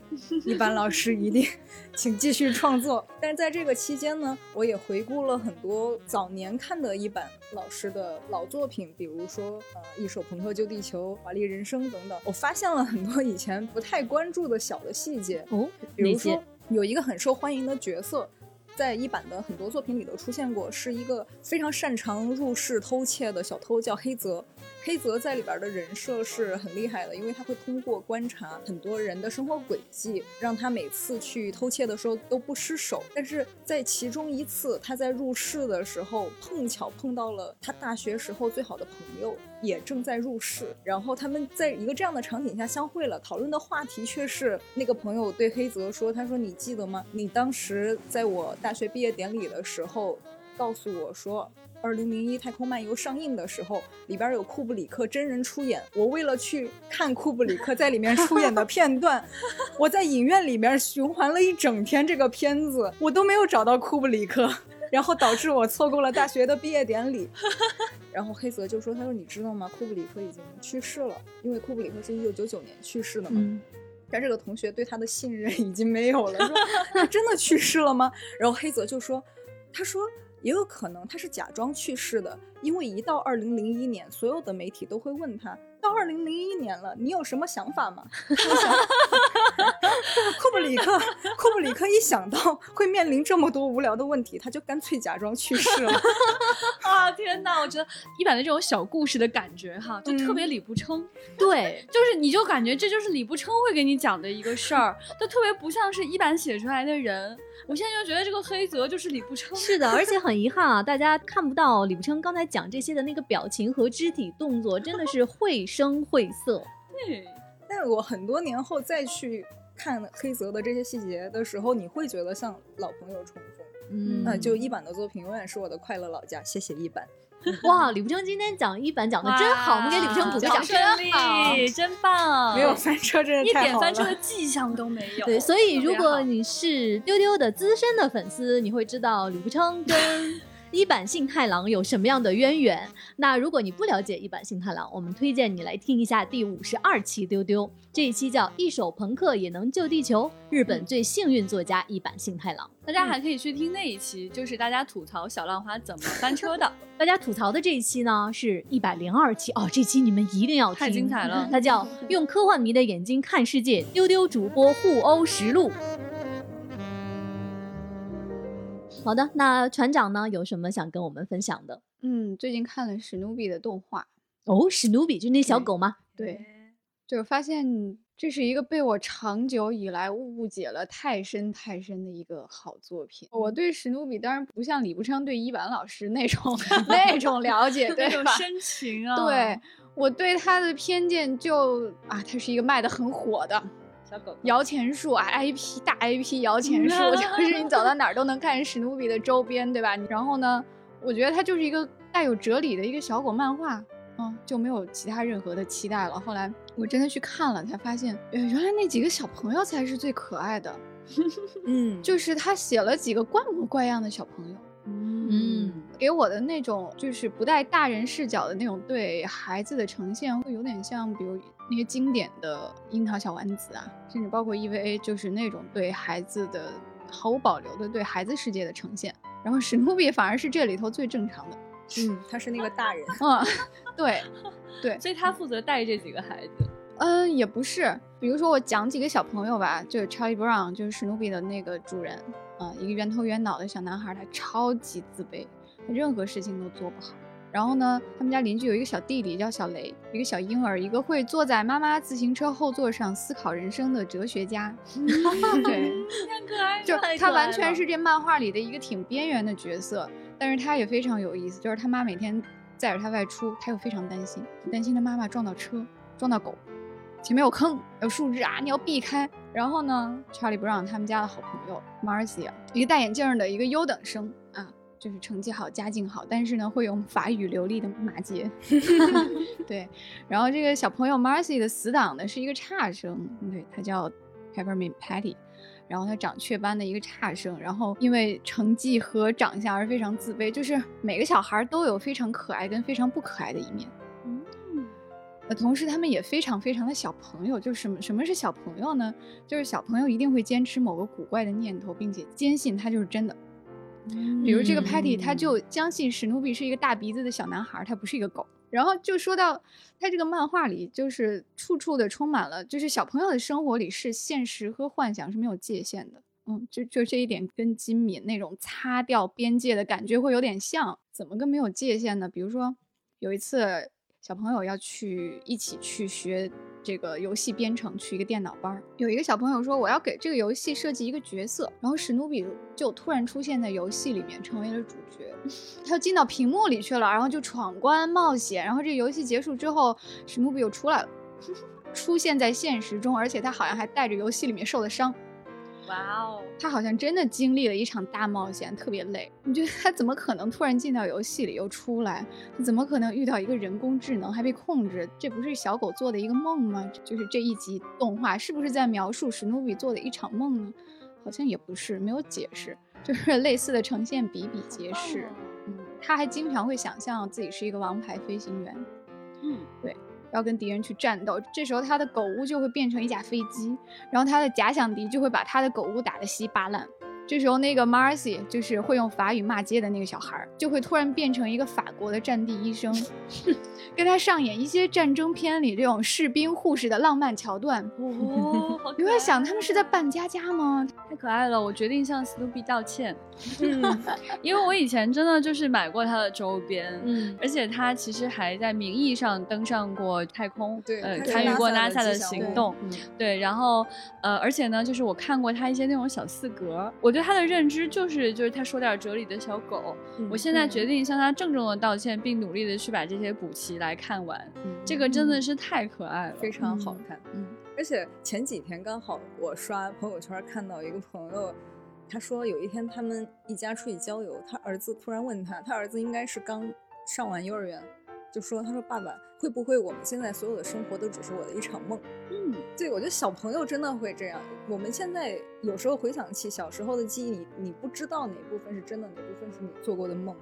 [0.45, 1.47] 一般老师一定
[1.95, 3.05] 请继续创作。
[3.21, 12.19] 但是在这个期间呢，我也回顾了很多早年看的一版老师的老作品，比如说呃《一首朋克救地球》《华丽人生》等等。
[12.23, 18.29] 我发现了很多以前不太关注的小的细节哦，比如说有一个很受欢迎的角色。
[18.75, 24.43] 在一版的很多作品里都出现过，是一个非常擅长入室偷窃的小偷，叫黑泽。
[24.83, 33.01] 黑泽在里边的人设是很厉害的，因为他会通过观察很多人的生活轨迹，让他每次去偷窃的时候都不失手。
[33.15, 40.75] 但是在其中一次，他在入室的时候碰巧碰到了他大学时候最好的朋友，也正在入室。
[40.83, 47.05] 然后他们在一个这样的场景下相会了，讨论的话题却是那个朋友对黑泽说：“他说你记得吗？
[47.13, 50.19] 你当时在我大学毕业典礼的时候
[50.57, 51.49] 告诉我说。”
[51.83, 55.83] 二零零一《太空漫游》上映的时候，里边有库布里克真人出演。
[55.93, 59.21] 我为了去看库布里克在里面出演的片段，
[59.77, 64.49] 我在影院里面循环了一整天这个片子，我都没有找到库布里克，
[64.89, 67.29] 然后导致我错过了大学的毕业典礼。
[68.13, 69.69] 然后黑泽就说：“他说你知道吗？
[69.77, 73.59] 库布里克已经去世了，因为库布里克是一九九九年去世的嘛。
[74.09, 76.55] 但这个同学对他的信任已经没有了，说
[76.93, 78.09] 他真的去世了吗？
[78.39, 79.21] 然后黑泽就说：
[79.73, 80.01] 他说。”
[80.43, 85.57] 也有可能他是假装去世的，因为一到二零零一年，所有的媒体都会问他。
[85.81, 88.05] 到二零零一年了，你有什么想法吗？
[90.39, 90.99] 库布里克，
[91.37, 95.91] 库布里克一想到会面临这么多无聊的问题，他就干脆假装去世了。
[96.83, 97.59] 啊天哪！
[97.61, 97.87] 我觉得
[98.17, 101.05] 一版的这种小故事的感觉哈，就特别李不称。
[101.37, 107.37] 对，就是你就感觉这就是李不称会给你讲的一个事儿，就特别不像是一版写出来的人。
[107.67, 109.55] 我现在就觉得这个黑泽就是李不称。
[109.55, 116.61] 是的，而且很遗憾啊，大家看不到李不称刚才讲这些的那个表情和肢体动作，真的是绘声绘色。
[117.05, 117.42] 对，但
[117.83, 123.65] 是我很多年后再去看黑泽的这些细节的时候，你会觉得像老朋友重逢。
[123.91, 126.41] 嗯，就一版的作品永远是我的快乐老家。
[126.43, 127.05] 谢谢一版。
[127.65, 135.25] 哇，李不称今天讲一版讲的真好，我们给李不称鼓个掌，真好，真棒，没有翻车，真的一点翻车的迹象都没有。
[135.27, 140.41] 对，所以如果你是丢丢的资深的粉丝，你会知道李不称跟。
[140.73, 142.89] 一版幸太郎有什么样的渊源？
[143.17, 152.67] 那如果你不了解一版幸太郎，我们推荐你来听一下第五十二期丢丢，这一期叫《一手朋克也能救地球》，日本最幸运作家一版幸太郎。
[152.83, 156.73] 大家还可以去听那一期，就是大家吐槽小浪花怎么翻车的。
[156.97, 161.47] 大家吐槽的这一期呢，是一百零二期哦，这期你们一定要听，太精彩了。
[161.51, 165.71] 它叫《用科幻迷的眼睛看世界》，丢丢主播互殴实录。
[169.03, 170.29] 好的，那船长呢？
[170.29, 171.81] 有什么想跟我们分享的？
[172.01, 174.07] 嗯，最近看了史努比的动画
[174.45, 175.97] 哦，史努比就是那小狗吗？
[176.15, 176.39] 对，
[177.07, 183.27] 就发现这是一个被我长久以来误解了太深太深的一个好作品。
[183.31, 188.31] 我对史努比当然不像李步昌对伊坂老师那种 那种了解， 对吧？
[188.37, 189.15] 深情啊！
[189.25, 189.59] 对
[189.95, 193.61] 我对他的偏见就啊，他是一个卖的很火的。
[194.43, 199.95] 摇钱树啊，IP 大 IP 摇钱 树，就是你走到哪儿都能看见史努比的周边，对吧？
[200.09, 200.63] 然后呢，
[201.01, 203.83] 我觉得它就是一个带有哲理的一个小狗漫画，
[204.17, 206.19] 嗯，就没有其他任何的期待了。
[206.19, 210.75] 后来我真的去看了，才发现，原来那几个小朋友才是最可爱的。
[211.67, 221.39] 嗯，就是他写了几个怪模怪样的小朋友，嗯，给我的那种就是不带大人视角的那种对孩子的呈现，会有点像，比如。
[221.69, 226.71] 那些经典的樱桃小丸子啊，甚至包括 EVA，就是那种对孩子的
[227.11, 231.57] 毫无保留的对孩子世界的呈现，然后史努比反而是这里头最正常的。
[231.99, 233.05] 嗯，他是那个大人。
[233.19, 233.45] 嗯，
[233.95, 234.21] 对，
[234.81, 236.69] 对，所以他负责带这几个孩子。
[236.97, 237.99] 嗯，也不是。
[238.19, 242.17] 比如说我讲几个小朋友吧，就是 Charlie Brown，就是史努比的那个主人，
[242.59, 245.45] 嗯，一个圆头圆脑的小男孩，他超级自卑，
[245.85, 247.13] 他任何事情都做不好。
[247.53, 254.75] 然后呢，他们家邻居有一个小弟弟叫小雷，一个小婴儿，一个会坐在妈妈自行车后座上思考人生的哲学家。
[255.63, 255.93] 对，
[256.27, 260.09] 太可爱，就他完全是这漫画里的一个挺边缘的角色。
[260.39, 262.41] 但是他也非常有意思，就是他妈每天
[262.75, 265.85] 载着他外出，他又非常担心，担心他妈妈撞到车、
[266.17, 266.55] 撞到狗，
[267.21, 269.29] 前面有坑、有树枝啊，你要避开。
[269.53, 274.42] 然后呢，查理不让他们家的好朋友 Marcia，，一个戴眼镜的一个优等生啊，
[275.03, 278.49] 就是成绩好、家境好，但是呢会用法语流利的马杰。
[279.67, 279.85] 对，
[280.29, 284.09] 然后这个小朋友 Marcy 的死党呢是一个差生，对他叫
[284.55, 285.35] Peppermint Patty。
[285.89, 290.49] 然后他长雀斑的一个差生，然后因为成绩和长相而非常自卑。
[290.49, 293.85] 就是每个小孩都有非常可爱跟非常不可爱的一面。
[294.25, 294.41] 嗯，
[295.49, 297.59] 呃，同时他们也非常非常的小朋友。
[297.59, 299.13] 就是什么什么是小朋友呢？
[299.45, 303.35] 就是小朋友一定会坚持某个古怪的念头，并且坚信它就是真的。
[304.43, 308.45] 比如这个 Patty，他就相信史努比是一个大鼻子的小男孩，他不是一个狗。
[308.69, 309.61] 然后就说到
[309.99, 316.23] 他这个漫画里，就是处处的充满了，就是小朋友的生活里是现实和幻想是没有界限的。
[316.45, 320.99] 嗯，就就这一点跟金敏那种擦掉边界的感觉会有点像。
[321.11, 322.27] 怎么个没有界限呢？
[322.27, 322.75] 比如说
[323.19, 323.91] 有一次
[324.25, 326.49] 小朋友要去一起去学。
[326.85, 335.33] 这个游戏编程去一个电脑班，有一个小朋友说我要给这个游戏设计一个角色，然后史努比就突然出现在游戏里面，成为了主角，
[335.87, 341.09] 他进到屏幕里去了，然后就闯关冒险，然后这游戏结束之后，史努比又出来了，
[341.93, 345.13] 出现在现实中，而且他好像还带着游戏里面受的伤。
[345.87, 349.31] 哇哦，他好像真的经历了一场大冒险，特别累。
[349.43, 352.25] 你觉得他怎么可能突然进到游戏里又出来？
[352.57, 355.09] 他怎么可能遇到一个人工智能还被控制？
[355.19, 356.89] 这不是小狗做的一个梦吗？
[357.03, 360.73] 就是这一集动画是不是在描述史努比做的一场梦呢？
[361.25, 365.27] 好像也不是，没有解释，就是类似的呈现比比皆是。
[365.67, 368.85] 嗯，他还经常会想象自己是一个王牌飞行员。
[369.41, 369.95] 嗯，对。
[370.33, 373.77] 要跟敌人去战斗，这时候他的狗屋就会变成一架飞机，
[374.11, 376.87] 然后他的假想敌就会把他的狗屋打得稀巴烂。
[377.25, 382.93] 这时候那个 Marcy 就是会用法语骂街的那个小孩，就会突然变成一个法国的战地医生，
[383.95, 387.83] 跟他上演一些战争片里这种士兵护士的浪漫桥段。
[387.97, 390.85] 哦， 你会想他们是在扮家家吗？
[391.09, 391.59] 太可爱了！
[391.59, 393.15] 我决定向史努比道歉，
[393.61, 394.03] 嗯
[394.41, 402.75] 因为我以前真的就是买过他的周边，嗯，而且他其实还在名义上登上过太空，对，呃，参与过 NASA 的行动，
[403.17, 403.85] 对，然后
[404.21, 407.12] 呃，而且呢，就是我看过他一些那种小四格，我。
[407.13, 409.95] 对他的认知就是，就是他说点哲理的小狗。
[410.29, 414.51] 我现在决定向他郑重的道歉，并努力的去把这些补齐来看完。
[414.83, 417.19] 这个真的是太可爱了，非常好看。
[417.33, 417.45] 嗯，
[417.77, 421.53] 而且前几天刚好我刷朋友圈看到一个朋友，
[422.09, 426.67] 他说有一天他们一家出去郊游，他儿子突然问他，他儿子应该是刚
[427.05, 427.81] 上完幼儿园。
[428.33, 431.99] 就说：“他说爸爸，会不会我们现在所有的生活都只是我的一场梦？”
[432.45, 434.41] 嗯，对，我觉得小朋友真的会这样。
[434.67, 440.35] 我们现在有时候回想起小时候的记忆，你你不知道哪部分是真的，哪部分是你做过的梦。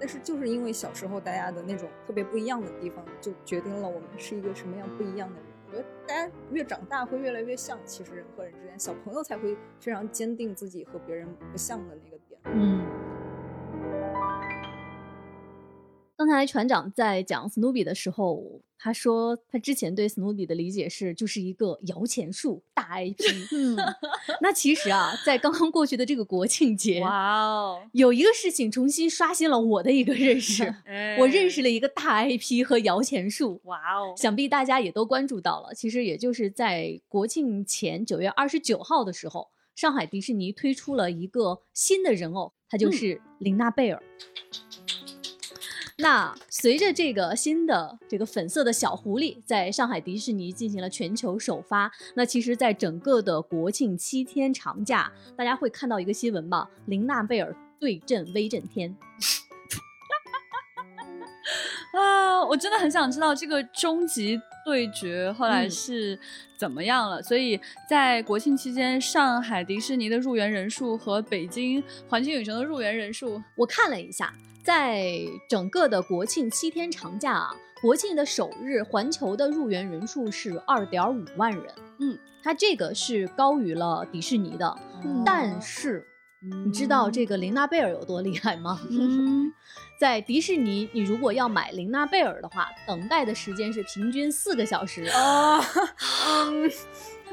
[0.00, 5.44] 但是就是因为小时候大家的那种特别不一样的地方，就决定了我们是一个什么样不一样的人。
[5.70, 12.40] 我觉得大家越长大会越来越像，其实人和人之间，小朋友才会非常坚定自己和别人不像的那个点。
[12.46, 13.13] 嗯。
[16.16, 23.18] 刚才船长在讲史努比的时候，他说他之前对史努比的理解是就是一个摇钱树大 IP。
[23.50, 23.76] 嗯，
[24.40, 30.72] 那其实啊，在刚刚过去的这个国庆节，哇哦，有一个事情重新刷新了我的一个认识，
[31.18, 33.60] 我认识了一个大 IP 和摇钱树。
[33.64, 35.74] 哇哦，想必大家也都关注到了。
[35.74, 44.00] 其实也就是在国庆前九月二十九号的时候，上海迪士尼推出了一个新的人偶，它就是琳娜贝尔。
[45.98, 56.68] 那随着这个新的这个粉色的小狐狸在上海迪士尼进行了全球首发，那其实，在整个的国庆七天长假，大家会看到一个新闻吧？
[56.86, 58.92] 琳娜贝尔对阵威震天。
[61.94, 66.18] 啊，我真的很想知道这个终极对决后来是
[66.58, 67.22] 怎么样了。
[67.22, 74.34] 所以在国庆期间，上海迪士尼的入园人数和北京环球影城的入园人数，我看了一下。
[74.64, 75.12] 在
[75.46, 81.62] 整个的国庆七天长假啊，国庆的首日，环球的入园人数是二点五万人。
[81.98, 84.74] 嗯，它这个是高于了迪士尼的，
[85.24, 86.08] 但是。
[86.66, 88.78] 你知道这个琳娜贝尔有多厉害吗？
[88.90, 89.50] 嗯，
[89.98, 95.56] 在迪士尼，你如果要买琳娜贝尔的话，等待的时间是平均四个小时啊。
[95.56, 96.52] 哦，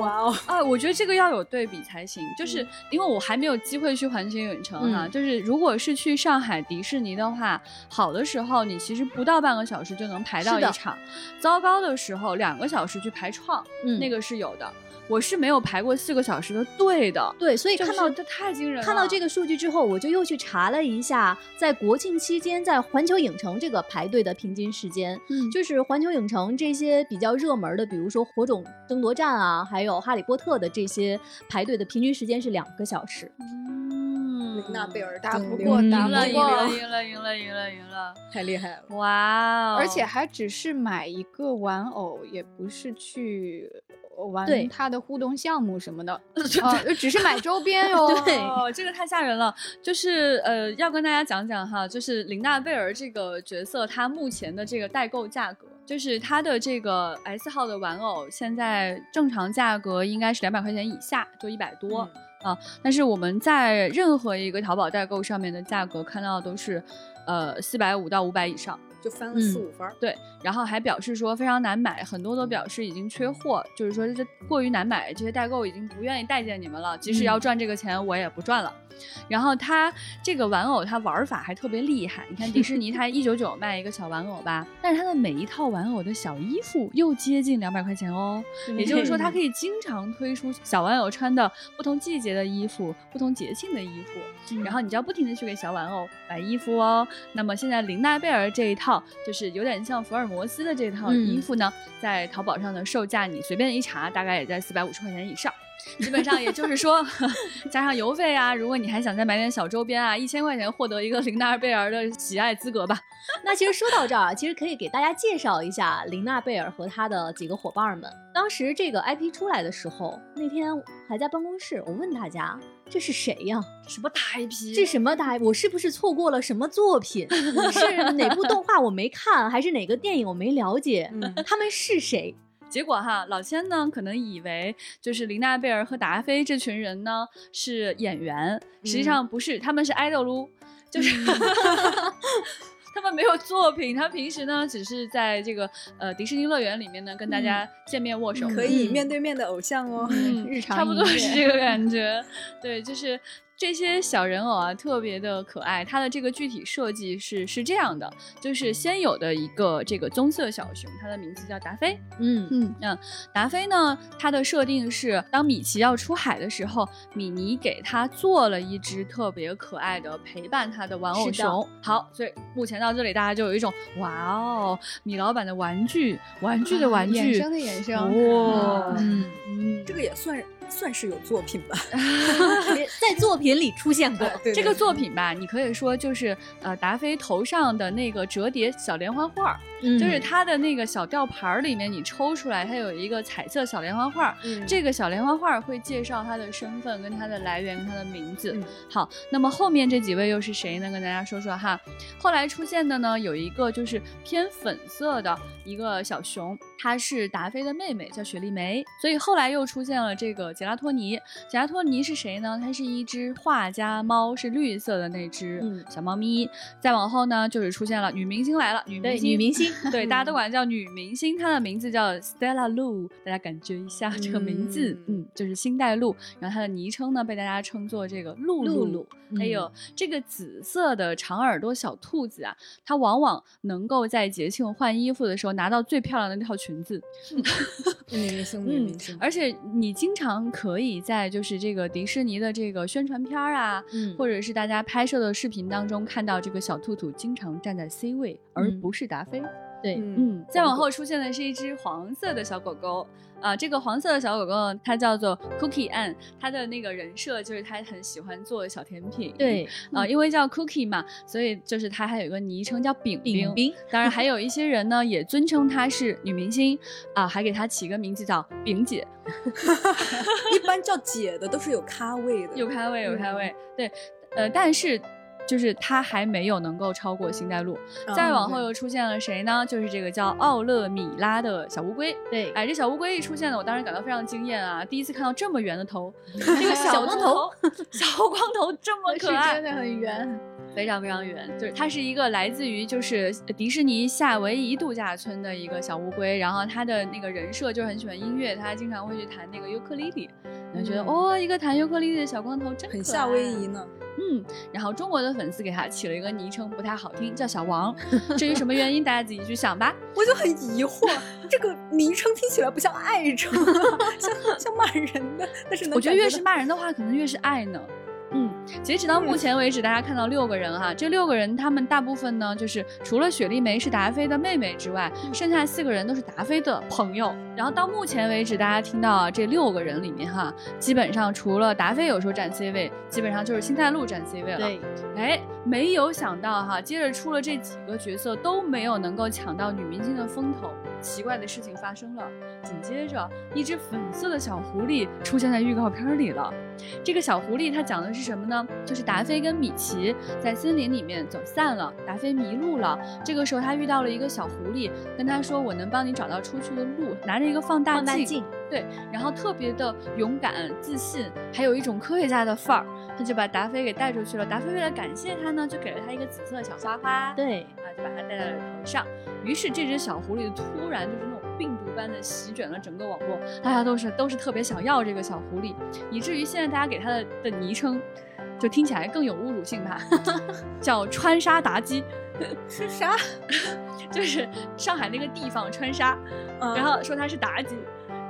[0.00, 0.62] 哇哦啊！
[0.62, 5.08] 我觉得这个要有对比才行，就是因为我还没有机会去环球影城哈。
[5.08, 10.96] 就是如果是去上海迪士尼的话，好的时候你其实不到半个小时就能排到一场，
[11.40, 14.70] 糟糕的时候两个小时去排创，嗯那个是有的。
[15.10, 18.84] 我是没有排过四个小时的队的，对，所以看到这太惊人了。
[18.84, 33.30] 看到这个数据之后，我就又去查了一下，在国庆期间在环球影城这个排队的平均时间，嗯，就是环球影城这些比较热门的，比如说火种争夺战啊，还有哈利波特的这些排队的平均时间是两个小时。
[33.38, 38.96] 嗯，那贝尔打不过，赢了，赢了，赢了，赢了，赢了，赢了，太厉害了！
[38.96, 43.70] 哇，而且还只是买一个玩偶，也不是去。
[44.26, 46.12] 玩他的互动项目什么的，
[46.62, 48.08] 啊，只是买周边 哟。
[48.24, 48.36] 对，
[48.74, 49.54] 这个太吓人了。
[49.82, 62.08] 就是呃，要跟大家讲讲哈，就是琳娜贝尔这个角色，她目前的这个代购价格，就是它的这个 S 号的玩偶，现在正常价格应该是两百块钱以下，就一百多
[62.42, 62.56] 啊。
[62.82, 66.82] 但是我们在任何一个淘宝代购上面的价格看到都是，
[67.26, 68.78] 呃，四百五到五百以上。
[69.00, 78.74] 就翻了四五番，对，然后还表示说非常难买，很多都表示已经缺货，就是说这过于难买，这些代购已经不愿意待见你们了，即使要赚这个钱，我也不赚了。
[79.28, 82.24] 然后它这个玩偶，它玩法还特别厉害。
[82.28, 88.42] 你看迪士尼，它一九九卖一个小玩偶吧，但是它的每一套玩偶的小衣服又接近两百块钱哦。
[88.76, 97.06] 也就是说，它可以经常推出小玩偶穿的不同季节的衣服、不同节庆的衣服，然后你就要不停的去给小玩偶买衣服哦。
[97.32, 105.52] 那么现在林娜贝尔这一套，就是有点像福尔摩斯的这套衣服呢，在淘宝上的售价，你随便一查，大概也在四百五十块钱以上。
[105.98, 107.04] 基本上也就是说，
[107.70, 112.98] 加上邮费啊，如果你还想再买点小周边啊，一千块钱获得一个琳娜贝尔的喜爱资格吧。
[113.44, 118.10] 那其实说到这儿，其实可以给大家介绍一下琳娜贝尔和她的几个伙伴们。
[118.34, 120.70] 当时这个 IP 出来的时候，那天
[121.08, 123.60] 还在办公室，我问大家这是谁呀？
[123.86, 124.74] 什么大 IP？
[124.74, 125.42] 这什么大 IP？
[125.42, 127.28] 我是不是错过了什么作品？
[127.72, 131.10] 是哪部动画我没看，还是哪个电影我没了解？
[131.44, 132.34] 他们是谁？
[132.68, 140.50] 结果哈，老千呢可能以为就是琳娜贝尔和达菲这群人呢是演员，实际上不是，他们是爱豆撸，
[140.90, 141.14] 就是
[142.94, 148.88] 他们没有作品，他平时呢只是在这个呃迪士尼乐园里面呢跟大家见面握手，可以。
[148.88, 150.08] 面对面的偶像哦，
[150.46, 152.22] 日常差不多是这个感觉，
[152.60, 153.18] 对，就是。
[153.58, 155.84] 这些小人偶啊，特别的可爱。
[155.84, 158.08] 它的这个具体设计是是这样的，
[158.40, 161.98] 就是先有的一个这个棕色小熊，它的名字叫达菲。
[162.20, 162.98] 嗯嗯嗯，
[163.34, 171.68] 达菲呢，它的设定是，当米奇要出海的时候，米妮给他做了一只特别可爱的陪伴他的玩偶熊。
[171.82, 180.40] 好，所以目前到这里，大家就有一种哇哦，米老板的玩具，玩具的玩具，衍生的衍生，哇，嗯嗯，这个也算。
[180.68, 181.76] 算是有作品吧，
[183.00, 184.28] 在作品里出现过。
[184.54, 194.36] 这个作品吧，你可以说就是呃，达菲头上的那个折叠小连环画，就是他的那个小吊牌里面，你抽出来，它有一个彩色小连环画。
[194.66, 198.56] 这个小连环画会介绍他的身份、跟他的来源、跟他的名字。
[198.90, 200.90] 好，那么后面这几位又是谁呢？
[200.90, 201.80] 跟大家说说哈。
[202.18, 208.84] 后来出现的呢，有一个就是偏粉色的一个小熊，她是达菲的妹妹，叫雪莉梅。
[209.00, 210.52] 所以后来又出现了这个。
[210.58, 211.16] 杰拉托尼，
[211.46, 212.58] 杰拉托尼是谁呢？
[212.60, 216.50] 它是一只画家猫，是绿色的那只小猫咪。
[216.80, 221.38] 再往后呢，就是出现了女明星来了，女明星，女明星，对，大家都管叫女明星。
[221.38, 226.16] 她的名字叫 Stella Lu，大家感觉一下这个名字，嗯，就是星黛露。
[226.40, 229.06] 然后她的昵称呢，被大家称作这个露露露。
[229.36, 237.00] 还有这个紫色的长耳朵小兔子啊，它往往能够在节庆换衣服的时候拿到最漂亮的那套裙子。
[238.10, 239.16] 女明星，女明星。
[239.20, 240.47] 而且你经常。
[240.50, 243.82] 可以在就是这个迪士尼的这个宣传片啊，
[244.16, 249.42] 或者是大家拍摄的视频当中看到这个小兔兔经常站在 C 位，而不是达菲。
[249.82, 253.06] 对，嗯，再往后出现的是一只黄色的小狗狗，
[253.40, 259.32] 啊，这个黄色的小狗狗它叫做 Cookie Ann，它的那个人设就是它很喜欢做小甜品。
[259.38, 263.54] 对，啊，因为叫 Cookie 嘛，所以就是它还有一个昵称叫饼饼。
[263.54, 266.76] 饼当然 还有一些人呢也尊称她是女明星，
[267.14, 269.06] 啊，还给她起个名字叫饼姐。
[270.56, 273.54] 一般叫姐的都是有咖位的，有咖位，有咖位。
[273.76, 273.90] 对，
[274.34, 275.00] 呃，但是。
[275.48, 277.76] 就是他还没有能够超过星黛露。
[278.14, 279.64] 再往后又出现了谁呢？
[279.66, 282.14] 就是这个叫奥勒米拉的小乌龟。
[282.30, 284.84] 对，哎，这小乌龟一出现呢，我当时感到非常惊艳啊！
[284.84, 287.50] 第一次看到这么圆的头， 这个小光头，
[287.90, 290.38] 小光头这么可爱，真的很圆。
[290.74, 300.30] 非常非常圆，就是它是一个来自于就是迪士尼夏威夷度假村的一个小乌龟，然后它的那个人设就是很喜欢音乐，它经常会去弹那个尤克里里，
[300.76, 303.84] 就觉得哦，一个弹尤克里里的小光头真很夏威夷呢。
[304.18, 307.94] 嗯，然后中国的粉丝给他起了一个昵称，不太好听，叫小王。
[308.36, 309.94] 至于什么原因，大家自己去想吧。
[310.16, 311.08] 我就很疑惑，
[311.48, 313.52] 这个昵称听起来不像爱称，
[314.18, 315.06] 像像骂人
[315.38, 317.80] 的，但是我觉得越是骂人的话，可能越是爱呢。
[318.74, 327.34] 嗯，截止到目前为止，大家看到六个人哈，这六个人他们大部分呢，就是除了雪莉梅是达菲的妹妹之外，剩下四个人都是达菲的朋友。
[327.56, 334.58] 然后到目前为止，大家听到啊，这六个人里面哈，基本上除了达菲有时候占 C 位，基本上就是星黛露占 C 位了。
[334.58, 334.80] 对，
[335.16, 340.70] 哎，没有想到哈，接着出了这几个角色都没有能够抢到女明星的风头。
[341.00, 342.26] 奇怪的事情发生了，
[342.62, 346.52] 紧接着一只粉色的小狐狸出现在预告片里了。
[347.02, 348.66] 这个小狐狸它讲的是什么呢？
[348.84, 352.98] 就是达菲跟米奇在森林里面走散了，达菲迷路了。
[353.24, 362.86] 这个时候他遇到了一个小狐狸，跟他说：“我能帮你找到出去的路。”拿着一个放大镜，对，然后特别的勇敢、自信，还有一种科学家的范儿。
[363.16, 364.46] 他就把达菲给带出去了。
[364.46, 369.04] 达菲为了感谢他呢，就给了他一个紫色的小花花，对，啊，就把它戴在了头上。
[369.44, 375.74] 于是这只小狐狸突然就是那种病毒般的席卷了整个网络，大家都是都是特别想要这个小狐狸，
[376.10, 378.00] 以至于现在大家给它的的昵称，
[378.58, 380.00] 就听起来更有侮辱性吧，
[380.80, 382.04] 叫川沙妲己，
[382.68, 383.16] 是啥？
[384.10, 386.16] 就是上海那个地方川沙，
[386.60, 387.76] 然后说它是妲己。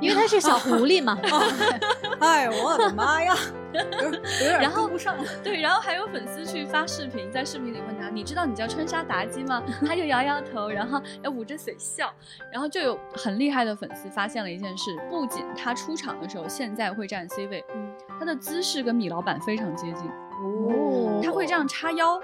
[0.01, 1.19] 因为它是小狐狸嘛，
[2.21, 3.35] 哎，我的妈呀，
[3.73, 5.17] 有点跟不上。
[5.43, 12.13] 对，然后还有粉丝去发视频，在视频里问他：“你知道你叫川沙妲己吗？”他就摇摇头，然后要捂着嘴笑。
[12.53, 20.09] 然后就有很厉害的粉丝发现了一件事：不仅他出场的时候现在会站 C 位，嗯，他的姿势跟米老板非常接近
[20.43, 22.21] 哦，他会这样叉腰。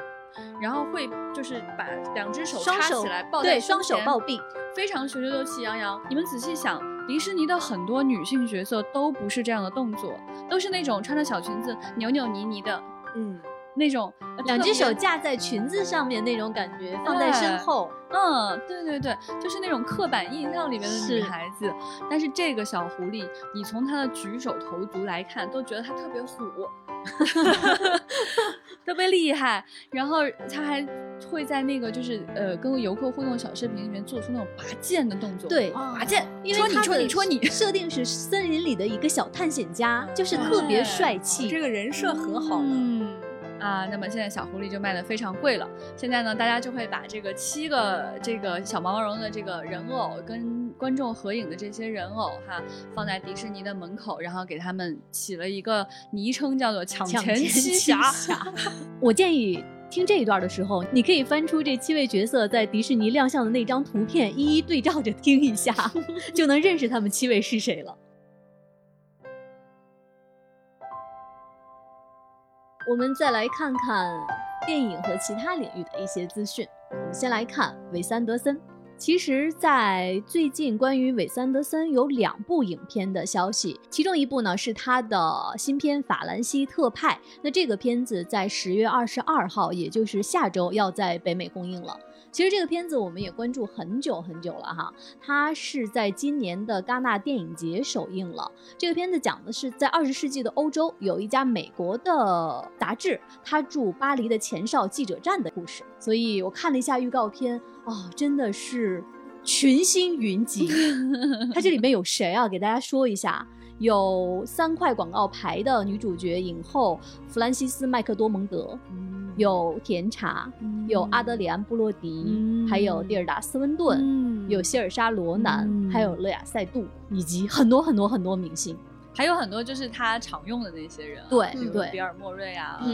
[0.60, 4.40] 然后会就是把两只手叉起来抱在双手抱臂，
[4.74, 6.00] 非常雄赳赳气昂扬。
[6.08, 12.82] 你们仔细想，迪士尼的很多女性角色都不是这样的动作，都是那种穿着小裙子扭扭捏捏的，
[13.14, 13.38] 嗯，
[13.76, 14.12] 那种
[14.46, 21.72] 两只手架在裙子上面那种感觉，放在身后，嗯，对对对，就是那种刻板印象里面的女孩子。
[22.10, 26.44] 但是这个小狐狸，你从她的举手投足来看，都觉得她特别虎。
[28.86, 30.18] 特别厉害，然后
[30.50, 30.86] 他还
[31.30, 43.06] 会在那个就是呃跟游客互动小视频里面做出那种拔剑的动作，对，拔剑，因为戳你戳你戳你，设定是森林里的一个小探险家，就是特别帅气，这个人设很好嗯
[43.60, 45.68] 啊，那么现在小狐狸就卖的非常贵了。
[45.96, 52.62] 现在呢，大家就会把这个七个这个小毛毛绒的这个人偶跟观众合影的这些人偶哈，
[52.94, 58.12] 放在迪士尼的门口，然后给他们起了一个昵称，叫做“抢钱七侠”。
[59.00, 65.72] 我建议听这一段的时候，你可以翻出这七位角色在迪士尼亮相的那张图片，一一对照着听一下，
[66.34, 67.96] 就能认识他们七位是谁了。
[72.86, 74.14] 我们再来看看
[74.66, 76.66] 电影和其他领域的一些资讯。
[76.90, 78.60] 我们先来看韦斯德森。
[78.96, 85.18] 其实，在最近关于韦斯德森有两部影片的消息，其中一部呢是他的
[85.56, 87.14] 新片《法兰西特派》。
[87.42, 91.98] 那这个片子在十月二十二号，也就是下周要在北美公映了。
[92.34, 98.50] 其实这个片子我们也关注很久很久了哈，它是在今年的戛纳电影节首映了。
[98.76, 105.84] 这个片子讲的是在二十世纪的欧洲，有一家美国的杂志，它驻巴黎的前哨记者站的故事。
[106.00, 109.04] 所以我看了一下预告片，哦，真的是
[109.44, 110.68] 群星云集。
[111.54, 112.48] 它这里面有谁啊？
[112.48, 113.46] 给大家说一下，
[113.78, 118.76] 有三块广告牌的女主角影后弗兰西斯麦克多蒙德。
[119.36, 120.50] 有甜茶，
[120.86, 128.76] 有阿德里安·布洛迪，还有蒂尔达·斯温顿，有希尔莎·罗南，还有勒雅·塞杜，以及很多很多很多明星，
[129.16, 132.84] 还有很多就是他常用的那些人，对对，比尔·莫瑞啊，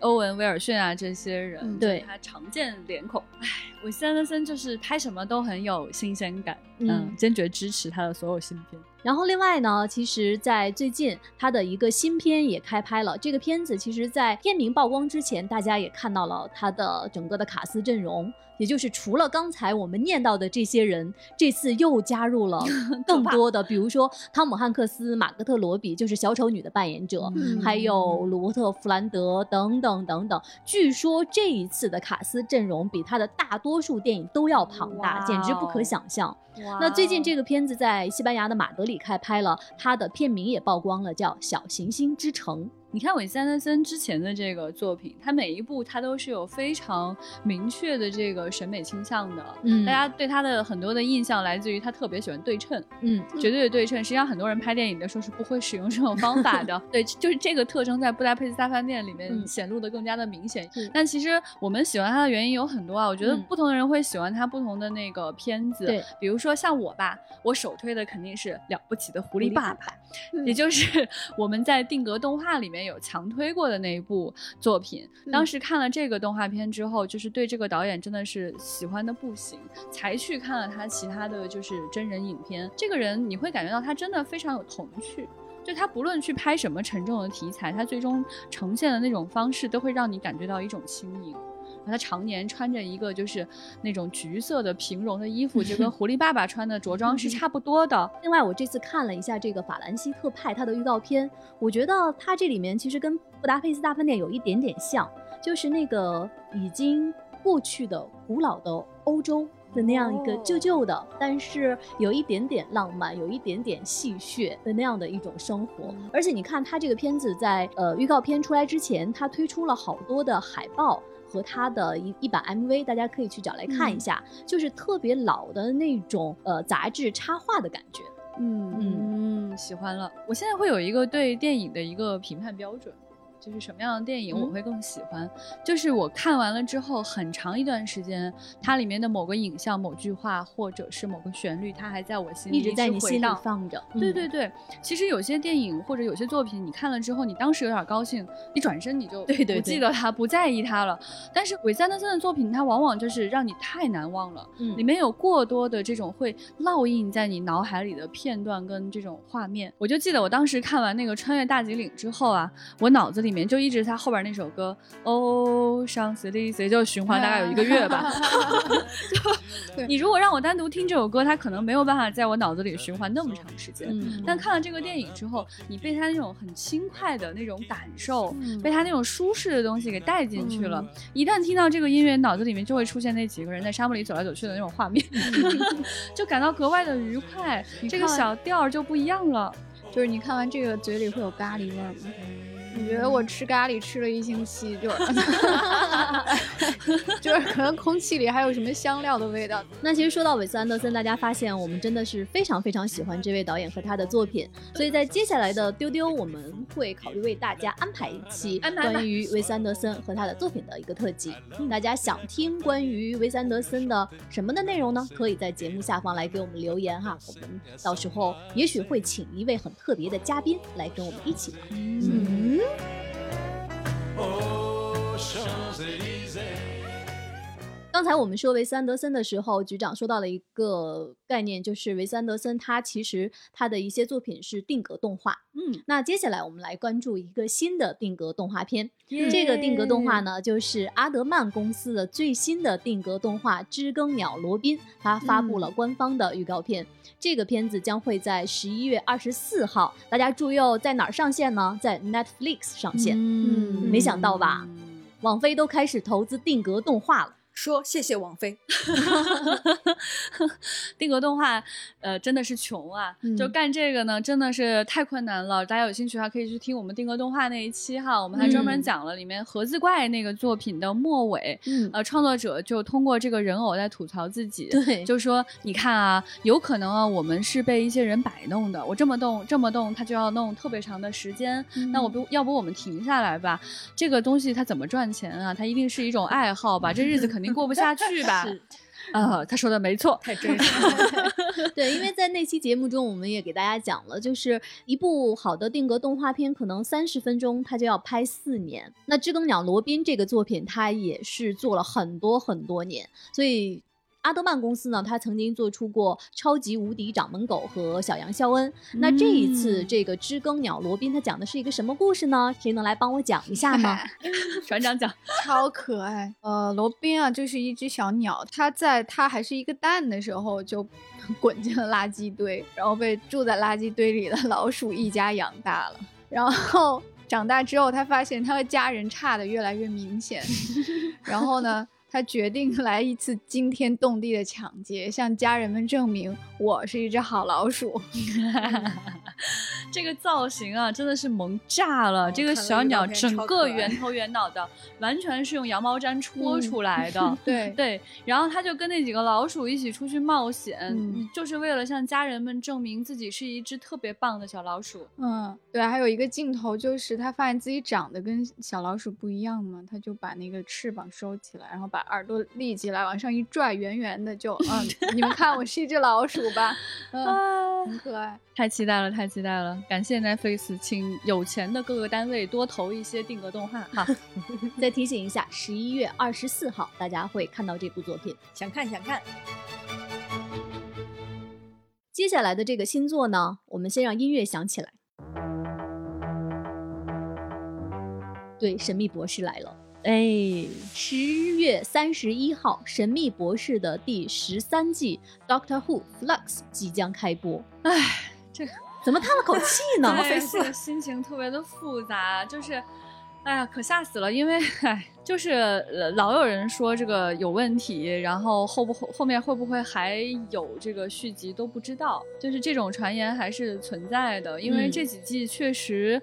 [0.00, 3.22] 欧文·威尔逊啊，这些人，对他常见脸孔。
[3.40, 3.46] 唉，
[3.84, 8.82] 韦斯安德森就是拍什么都很有新鲜感，嗯，坚决支持他的所有新片。
[9.04, 13.16] 然后另外呢，其实，在最近他的一个新片也开拍了。
[13.16, 18.32] 这个片子其实，在片名曝光之前，大家也看到了他的整个的卡司阵容。
[18.58, 22.62] 也就是除了刚才我们念到的这些人，这次又加入了
[23.06, 27.32] 更多的，比如说汤姆汉克斯、马格特罗比，就是小丑女的扮演者，
[27.62, 30.40] 还有罗伯特弗兰德等等等等。
[30.64, 36.36] 据说这一次的卡斯阵容比他的大多数电影都要庞大，简直不可想象。
[36.80, 42.64] 那最近这个片子在西班牙的马德里开拍了，它的片名也曝光了，叫《小行星之城》。
[42.90, 49.44] 你看韦斯安德森之前的这个作品，他每一部他都是有非常明确的这个审美倾向的。
[49.62, 53.98] 嗯，大家对他的很多的印象来自于他特别喜欢对称，嗯，绝对的对称。
[54.02, 56.80] 实际上很多人拍电影的时候是不会使用这种方法的。
[56.90, 60.66] 对，就是这个特征在布达佩斯大饭店里面显露的更加的明显。
[60.90, 61.30] 但其实
[61.60, 65.84] 我们喜欢他的原因有很多啊，我觉得不同的人会喜欢他不同的那个片子。
[65.84, 69.86] 对，比如说像我吧，我首推的肯定是了不起的狐狸爸爸，
[70.46, 72.77] 也就是 我们在定格动画里面。
[72.84, 79.58] 有强推过的那一部作品，当时看了这个动画片之后，就是对这个导演真的是喜欢的不行，
[79.90, 82.70] 才去看了他其他的就是真人影片。
[82.76, 85.28] 这个人你会感觉到他真的非常有童趣，
[85.64, 91.36] 就他不论去拍什么沉重的题材，他最终呈现的那种方式都会让你感觉到一种轻盈。
[91.86, 93.46] 他常年穿着一个就是
[93.82, 98.10] 那种橘色的平绒的衣服，就跟 狐狸爸爸穿的着装是差不多的。
[98.22, 105.08] 另外，我这次看了一下这个法兰西特派他的预告片，我觉得他这里面其实跟布达佩斯大饭店有一点点像，
[105.42, 107.12] 就是那个已经
[107.42, 115.94] 过去的古老的欧洲的那样一个旧旧的，但是有一点点浪漫，有一点点戏谑的那样的一种生活。
[116.12, 121.02] 而且你看他这个片子在呃预告片出来之前，他推出了好多的海报。
[121.28, 128.02] 和他的一一版 MV，大家可以去找来看一下，就是特别老的那种呃杂志插画的感觉。
[128.40, 130.10] 嗯嗯，喜欢了。
[130.26, 132.94] 我现在会有一个对电影的一个评判标准。
[133.48, 135.28] 就是什么样的电影我会更喜欢？
[135.64, 143.82] 就是我看完了之后，很长一段时间，它里面的某个影像、某句话，或者是某个旋律，它还在我心里一直在你心里放着。
[143.94, 149.32] 对对对，其实有些电影或者有些作品，你看了之后，你当时有点高兴，你转身你就不
[149.62, 150.98] 记得它，不在意它了。
[151.32, 159.72] 但是韦斯安德森的作品，它往往就是让你太难忘了，嗯里面有过多的这种会烙印在你脑海里的片段跟这种画面。
[159.78, 163.28] 我就记得我当时看完那个《穿越大吉岭》之后啊，我脑子里。
[163.28, 168.12] 里面就一直他后边那首歌哦，上次的谁就循环大概有一个月吧。
[169.76, 173.88] 就 你如果让我单独听这首歌，它可能没有办法在我脑子里循环那么长时间。
[174.26, 180.84] 但看了这个电影之后，你被他那种很轻快的那种感受，被他那种舒适的东西给带进去了。
[181.12, 185.04] 一旦听到这个音乐，脑子里面就会出现那几个人在沙漠里走来走去的那种画面，
[186.14, 187.64] 就感到格外的愉快。
[187.88, 189.52] 这个小调就不一样了。
[189.90, 191.94] 就是你看完这个，嘴里会有咖喱味吗？
[192.76, 194.88] 我觉得我吃咖喱吃了一星期，就
[197.20, 199.62] 就是可能空气里还有什么香料的味道。
[199.82, 211.34] 那其实说到韦斯安德森，大家发现我们真的是非常非常喜欢这位导演和他的作品，所以在接下来的丢丢，我们会考虑为大家安排一期关于韦斯安德森和他的作品的一个特辑。
[211.68, 215.06] 大家想听关于韦斯安德森的什么的内容呢？
[215.14, 221.60] 可以在节目下方来给我们留言哈，我们到时候也许会请一位很特别的嘉宾来跟我们一起聊。
[221.72, 222.57] 嗯。
[224.18, 226.67] Aux Champs-Élysées.
[227.90, 235.38] 刚才我们说维斯安德森的时候，局长说到了一个概念，就是维斯安德森他其实他的一些作品是定格动画。
[235.54, 238.90] 嗯，那接下来我们来关注一个新的定格动画片。
[239.08, 246.86] 这个定格动画呢，就是阿德曼公司的最新的定格动画《知更鸟罗宾》，它发布了官方的预告片。
[247.18, 251.76] 这个片子将会在十一月二十四号，大家注意哦，在哪儿上线呢？
[251.82, 253.16] 在 Netflix 上线。
[253.18, 254.68] 嗯，没想到吧？
[255.22, 257.34] 网飞都开始投资定格动画了。
[257.58, 258.56] 说谢谢王菲，
[260.96, 261.60] 定格动画，
[261.98, 263.12] 呃，真的是穷啊！
[263.36, 265.66] 就干这个呢，真的是太困难了。
[265.66, 271.58] 大家有兴趣的话，可以去听我们定格动画那一期哈，我们还专门讲了里面盒子怪那个作品的末尾，
[271.92, 283.60] 呃，创作者就通过这个人偶在吐槽自己，对，就说你看啊，有可能啊，我们是被一些人摆弄的，我这么动这么动，他就要弄特别长的时间，那我不要不我们停下来吧？
[283.96, 285.52] 这个东西它怎么赚钱啊？
[285.52, 286.92] 它一定是一种爱好吧？
[286.94, 287.47] 这日子肯定。
[287.52, 288.46] 过不下去吧？
[289.14, 291.32] 呃，他说的没错，太真实了。
[291.74, 298.92] 对，因为在那期节目中，我们也给大家讲了，就是一部好的定格动画片，可能三十分钟，它就要拍四年。
[299.06, 303.82] 那知更鸟罗宾这个作品，它也是做了很多很多年，所以
[304.22, 308.70] 阿德曼公司呢，他曾经做出过《超级无敌掌门狗》和《小羊肖恩》。
[308.94, 312.54] 那这一次这个知更鸟罗宾，他讲的是一个什么故事呢？
[312.60, 313.98] 谁能来帮我讲一下吗？
[314.66, 315.10] 船长讲，
[315.44, 316.34] 超可爱。
[316.40, 320.86] 呃，罗宾啊，就是一只小鸟，它在它还是一个蛋的时候就
[321.40, 327.02] 滚进了垃圾堆，然后被住在垃圾堆里的老鼠一家养大了，然后。
[327.28, 330.42] 长大之后，他发现他和家人差的越来越明显，
[331.22, 331.86] 然后呢？
[332.10, 338.00] 他决定来一次惊天动地的抢劫，向家人们证明我是一只好老鼠。
[339.90, 342.30] 这个造型啊，真的是萌炸了！
[342.30, 347.36] 这个小鸟整个圆头圆脑的，完全是用羊毛毡戳出来的。
[347.44, 350.94] 对对，然后他就跟那几个老鼠一起出去冒险，
[351.34, 355.06] 就是为了向家人们证明自己是一只特别棒的小老鼠。
[355.16, 361.97] 嗯，对，还有一个镜头就是他发现自己长得跟小老鼠不一样嘛，他就把那个翅膀收起来，然后把。
[361.98, 364.86] 把耳朵立起来，往上一拽，圆圆的，就 嗯，
[365.16, 366.72] 你们看，我是一只老鼠吧？
[367.10, 369.76] 嗯，很可爱，太期待了，太期待了！
[369.88, 374.06] 感谢 Netflix，请有钱的各个单位多投一些定格动画哈。
[374.80, 379.20] 再提醒一下，十一月二十四号大家会看到这部作品，想看想看。
[382.12, 384.92] 接下来的这个新作呢，我们先让音乐响起来。
[388.56, 389.76] 对，神秘博士来了。
[390.08, 396.38] 哎，十月三十一号，《神秘博士》的第十三季《Doctor Who Flux》
[396.72, 397.62] 即将开播。
[397.82, 397.92] 哎，
[398.50, 398.66] 这
[399.04, 400.16] 怎么叹了口气呢？
[400.50, 402.82] 这个心情特别的复杂，就是，
[403.44, 405.04] 哎呀，可吓死了，因为，哎。
[405.28, 405.84] 就是
[406.16, 414.58] 老有人说这个有问题，然后后不后后面会不会还有这个续集都不知道，就是这种传言还是存在的。
[414.58, 416.18] 因为这几季确实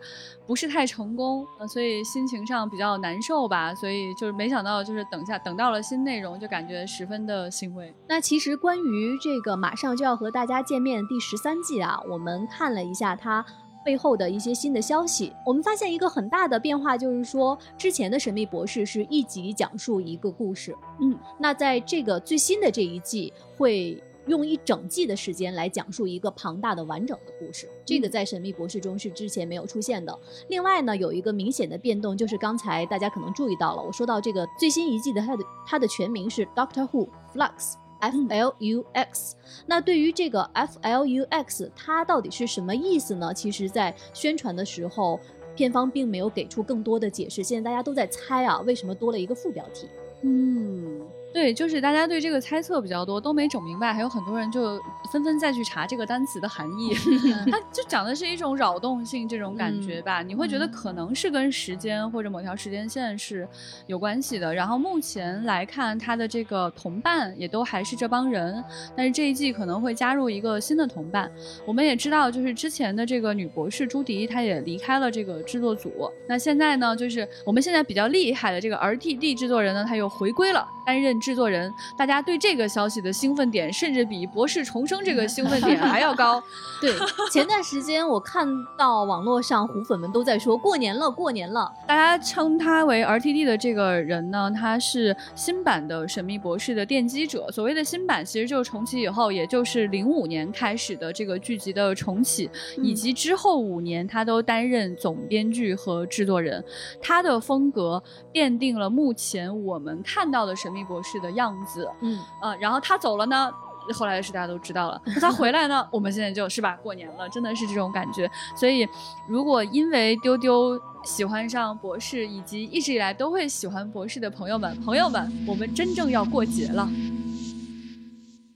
[0.48, 3.76] 不是太成功，所以心情上比较难受吧。
[3.76, 7.94] 所以就是没想到，就是等下等到了新内容，就感觉十分的欣慰。
[8.08, 13.46] 那其实关于这个马上就要和大家见面第十三季啊，我们看了一下它。
[13.86, 30.18] 背后的一些新的消息，我们发现一个很大的变化，就是说之前的神秘博士是一集讲述一个故事，嗯，那在这个最新的这一季会用一整季的时间来讲述一个庞大的完整的故事，这个在神秘博士中是之前没有出现的。
[30.50, 37.76] 另外呢，有一个明显的变动，就是刚才大家可能注意到了，我说到这个最新一季的它的它的全名是 Doctor Who Flux。
[38.02, 39.34] Flux，
[39.66, 43.34] 那对于这个 Flux，它到底是什么意思呢？
[43.34, 45.20] 其实，在宣传的时候，
[45.56, 47.44] 片方并没有给出更多的解释。
[47.44, 49.88] 现在大家都在猜啊，为什么多了一个副标题？
[50.24, 51.02] 嗯。
[51.36, 54.80] 对，就是大家对这个猜测比较多，都没整明白，还有很多人就
[55.12, 56.96] 纷纷再去查这个单词的含义。
[57.52, 63.46] 它就讲的是一种扰动性这种感觉吧，你会觉得可能是跟时间或者某条时间线是
[63.86, 64.56] 有关系的。
[64.56, 68.64] 然后目前来看，他的这个同伴也都还是这帮人，
[68.96, 71.30] 但是这一季可能会加入一个新的同伴。
[71.66, 76.10] 我们也知道，就是之前的这个女博士朱迪，她也离开了这个制作组。
[76.30, 81.14] 那现在呢，就是我们现在比较厉害的这个 RTD 制作人呢，他又回归了，担任。
[81.26, 86.40] 制作人，大家对这个消息的兴奋点，甚至比《博士重生》这个兴奋点 还要高。
[86.80, 86.94] 对，
[87.32, 88.48] 前段时间我看
[88.78, 91.74] 到网络上虎粉们都在说过年了，过年了。
[91.88, 97.52] 大家称他为 RTD 的这个人呢，他是新版的《神秘博士》的奠基者。
[97.52, 102.48] 所谓的新版，其实就是重启以后，也就是零五年开始的这个剧集的重启，
[102.84, 106.64] 以及之后五年他都担任总编剧和制作人。
[107.02, 111.10] 他的风格奠定了目前我们看到的《神秘博士》。
[111.20, 113.52] 的样子，嗯呃，然后他走了呢，
[113.94, 115.02] 后来的事大家都知道了。
[115.20, 118.30] 他回来呢， 我们现在就是吧，过年了，真的是这种感觉。
[118.56, 118.88] 所以，
[119.28, 126.90] 如果因为丢丢喜欢上博士，以及一直以来都会喜欢博士的朋友们，朋友们，我们真正要过节了。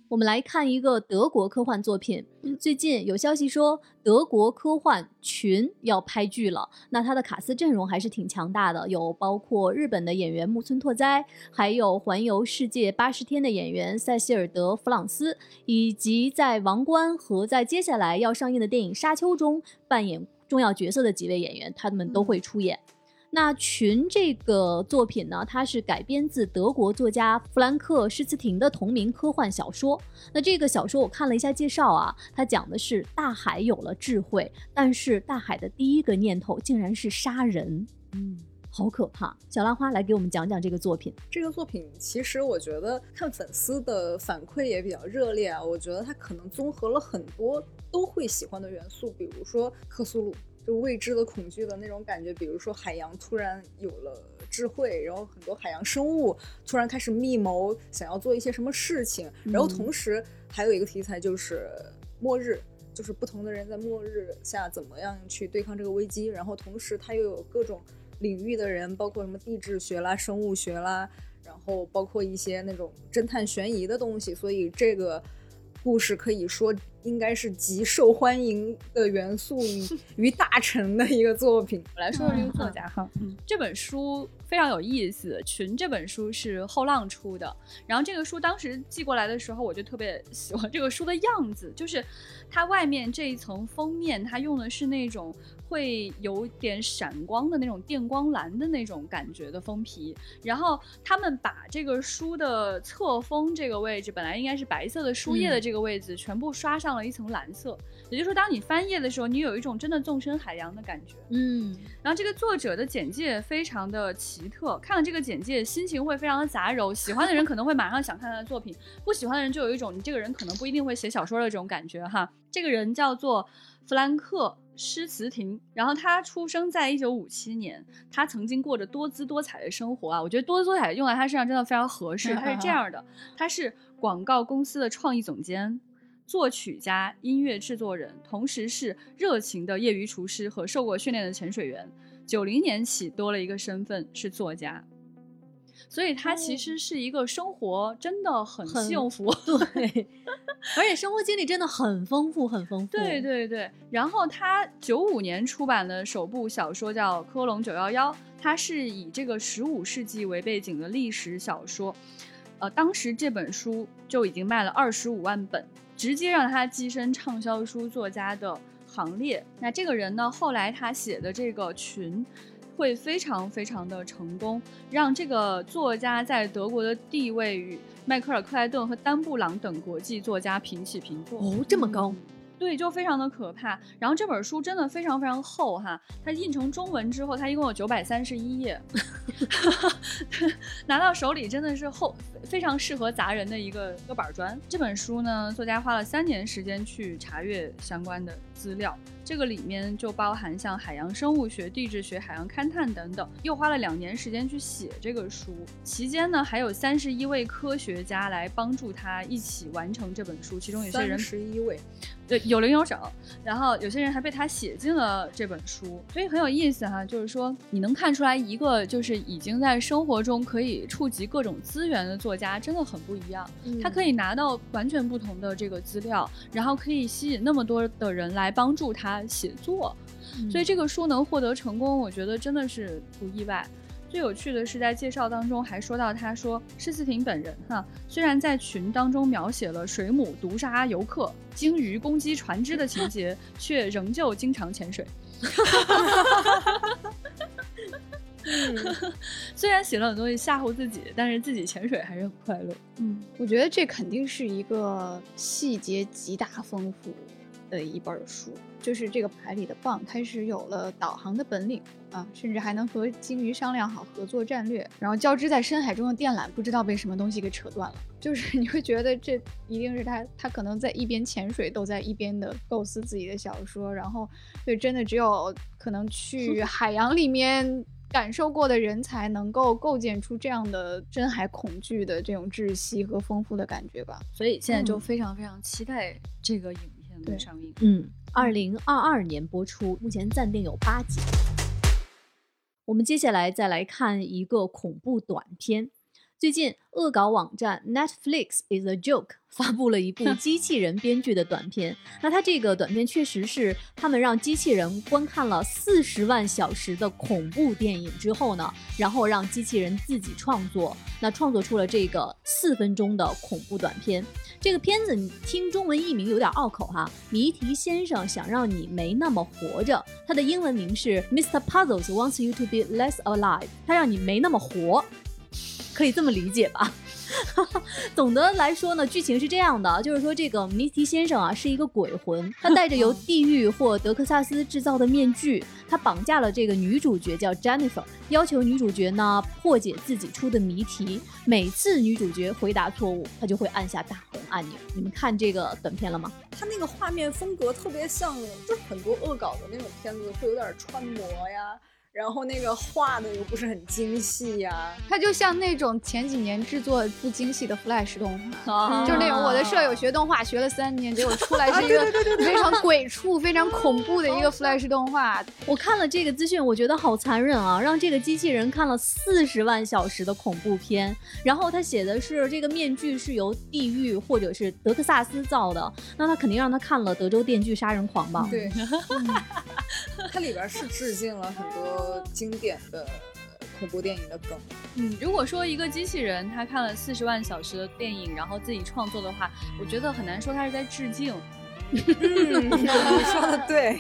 [0.10, 2.26] 我们来看一个德国科幻作品。
[2.60, 6.68] 最近有消息说，德国科幻群要拍剧了。
[6.90, 15.38] 那它的卡斯阵容还是挺强大的，有包括日本的演员木村拓哉，还有环游世界八十天的演员塞西尔德·弗朗斯，
[15.68, 22.80] 以及在《王冠》和在接下来要上映的电影《沙丘》中扮演重要角色的几位演员，他们都会出演。
[23.32, 30.02] 那群这个作品呢，它是改编自德国作家弗兰克施茨廷的同名科幻小说。
[30.34, 38.36] 那这个小说我看了一下介绍啊，它讲的是大海有了智慧，但是大海的第一个念头竟然是杀人，嗯，
[38.72, 39.38] 好可怕。
[39.48, 41.14] 小浪花来给我们讲讲这个作品。
[41.30, 50.36] 这个作品其实我觉得看粉丝的反馈也比较热烈啊，我觉得它可能综合了很多都会喜欢的元素，比如说克苏鲁。
[50.70, 59.32] 就未知的恐惧的那种感觉，比如说海洋突然有了智慧，然后很多海洋生物突然开始密谋，想要做一些什么事情。
[59.46, 61.68] 然后同时还有一个题材就是
[62.20, 62.62] 末日，
[62.94, 66.28] 就是不同的人在末日下怎么样去对抗这个危机。
[66.28, 67.82] 然后同时它又有各种
[68.20, 71.10] 领域的人，包括什么地质学啦、生物学啦，
[71.44, 74.36] 然后包括一些那种侦探悬疑的东西。
[74.36, 75.24] 所以这个
[75.84, 76.74] 故事可以说。
[77.04, 79.58] 应该是极受欢迎的元素
[80.18, 81.82] 于大成的一个作品。
[81.96, 85.42] 我来说说这个作家哈，嗯，这本书非常有意思。
[85.46, 87.56] 群这本书是后浪出的，
[87.88, 92.04] 然后这个书当时寄过来的时候，我就特别喜欢这个书的样子，就是
[92.52, 95.34] 它外面这一层封面，它用的是那种
[95.70, 100.14] 会有点闪光的那种电光蓝的那种感觉的封皮，
[100.44, 106.90] 然后他们把这个书的侧封这个位置，本来应该是白色的书页的这个位置，全部刷上。
[106.90, 107.78] 上了一层蓝色，
[108.10, 111.14] 也就是说，当你翻页的时候，你有一种真的纵深海洋的感觉。
[111.30, 116.96] 嗯，然后这个作者的简介非常的奇特，看了这个简介，心情会非常的杂糅。
[116.96, 122.28] 喜欢的人可能会马上想看他的作品，不喜欢的人就有一种你这个人可能不一定会写小说的这种感觉哈。
[122.50, 123.48] 这个人叫做
[123.86, 132.34] 弗兰克施茨廷，然后他出生在一九五七年，他曾经过着多姿多彩的生活啊，我觉得多姿多彩用在他身上真的非常合适。
[132.36, 133.04] 他是这样的，
[133.36, 135.80] 他是广告公司的创意总监。
[136.26, 141.90] 作曲家、音乐制作人，同时是热情的业余厨师和受过训练的潜水员。
[142.28, 144.86] 九零年起多了一个身份是作家，
[145.88, 150.08] 所以他其实是一个生活真的很幸福，对，
[150.76, 152.98] 而且生活经历真的很丰富，很丰富。
[152.98, 153.70] 对对对。
[153.90, 158.12] 然后他九五年出版的首部小说叫《科隆九幺幺》，
[158.42, 161.96] 它是以这个十五世纪为背景的历史小说。
[162.60, 165.66] 呃，当时这本书就已经卖了二十五万本。
[165.98, 168.58] 直接让他跻身畅销书作家的
[168.88, 169.46] 行列。
[169.60, 170.32] 那这个人呢？
[170.32, 172.26] 后来他写的这个群，
[172.80, 181.42] 会非常非常的成功，让这个作家在德国的地位与迈克尔·克莱顿和丹布朗等国际作家平起平坐。
[181.42, 182.16] 哦，这么高。
[182.58, 183.78] 对，就非常的可怕。
[184.00, 188.82] 然后这本书真的非常非常厚哈，它印成中文之后，它一共有九百三十一页，
[190.88, 192.16] 拿到手里真的是厚，
[192.46, 194.58] 非常适合砸人的一个个板砖。
[194.70, 198.98] 这本书呢，作家花了三年时间去查阅相关的资料。
[199.30, 205.56] 这个里面就包含像海洋生物学、地质学、海洋勘探等等，又花了两年时间去写这个书。
[205.84, 211.80] 期间呢，还有三十一位科学家来帮助他一起完成这本书，其中有些人十一位，
[212.28, 213.00] 对，有零有整。
[213.44, 217.06] 然后有些人还被他写进了这本书，所以很有意思哈。
[217.06, 223.48] 就是说，你能看出来一个就是已经在生活中可以触及各种资源的作家，真的很不一样。
[223.80, 229.19] 他可以拿到完全不同的这个资料，然后可以吸引那么多的人来帮助他。
[229.28, 229.96] 写作，
[230.52, 233.68] 所以这个书能获得成功，我觉得真的是不意外。
[234.10, 245.06] 最有趣的是，在介绍当中还说到，他说施思婷本人哈，虽然在群当中描写了水母毒杀游客、鲸鱼攻击船只的情节，却仍旧经常潜水。
[249.56, 252.74] 虽然写了很多东西吓唬自己，但是自己潜水还是很快乐。
[252.98, 257.14] 嗯，我觉得这肯定是一个细节极大丰富。
[257.70, 264.88] 的一本书，就是这个牌里的蚌开始有了导航的本领啊，甚至还能和鲸鱼商量好合作战略。
[265.00, 273.94] 然后交织在深海中的电缆不知道被什么东西给扯断了， 就是你会觉得这一定是他，他可能在一边潜水都在一边的构思自己的小说。
[273.94, 274.28] 然后，
[274.66, 284.20] 对，真的只有可能 去海洋里面感受过的人才能够构建出这样的深海恐惧的这种窒息和丰富的感觉吧。
[284.34, 286.80] 所以现在就非常非常期待这个影。
[287.26, 287.74] 对，上映。
[287.82, 291.20] 嗯，二零二二年播出，目前暂定有八集。
[292.86, 295.92] 我们接下来再来看一个恐怖短片。
[296.40, 301.94] 最近，恶搞网站 Netflix is a joke 发布了一部 机器人编剧的短片。
[302.22, 314.26] 那它这个短片确实是他们让机器人观看了四十万小时的恐怖电影之后呢，然后让机器人自己创作，那创作出了这个四分钟的恐怖短片。
[314.62, 320.02] 这个片子你听中文译名有点拗口哈，谜题先生想让你没那么活着。
[320.26, 321.60] 它的英文名是 Mr.
[321.60, 325.04] Puzzles wants you to be less alive，他让你没那么活。
[326.00, 326.90] 可以这么理解吧。
[328.16, 341.20] 总的来说呢，剧情是这样的，就是说这个谜题先生啊是一个鬼魂，他戴着由地狱或德克萨斯制造的面具，他绑架了这个女主角叫 Jennifer，要求女主角呢破解自己出的谜题。
[341.46, 344.78] 每次女主角回答错误，他就会按下大红按钮。
[344.96, 346.32] 你们看这个短片了吗？
[346.52, 348.34] 他那个画面风格特别像，
[348.66, 351.78] 就是很多恶搞的那种片子会有点穿模呀。
[352.12, 362.04] 然后那个画的又不是很精细呀，它就像那种前几年制作不精细的 Flash 动画，就是那种我的舍友学动画学了三年，结果出来是一个
[362.38, 365.46] 非常鬼畜、非常恐怖的一个 Flash 动画。
[365.68, 367.80] 我看了这个资讯，我觉得好残忍啊！
[367.80, 378.48] 让这个机器人看了四十万小时的恐怖片，然后他写的是这个面具是由地狱或者是德克萨斯造的，那他肯定让他看了《德州电锯杀人狂》吧？
[378.50, 378.70] 对，
[380.32, 382.24] 它里边是致敬了很多。
[382.34, 383.06] 经典的
[383.80, 384.58] 恐怖电影的梗，
[384.96, 391.34] 嗯，如果说一个机器人他看了四十万小时的电影，然后自己创作的话，我觉得很难说他是在致敬。
[391.92, 394.00] 你说的 对，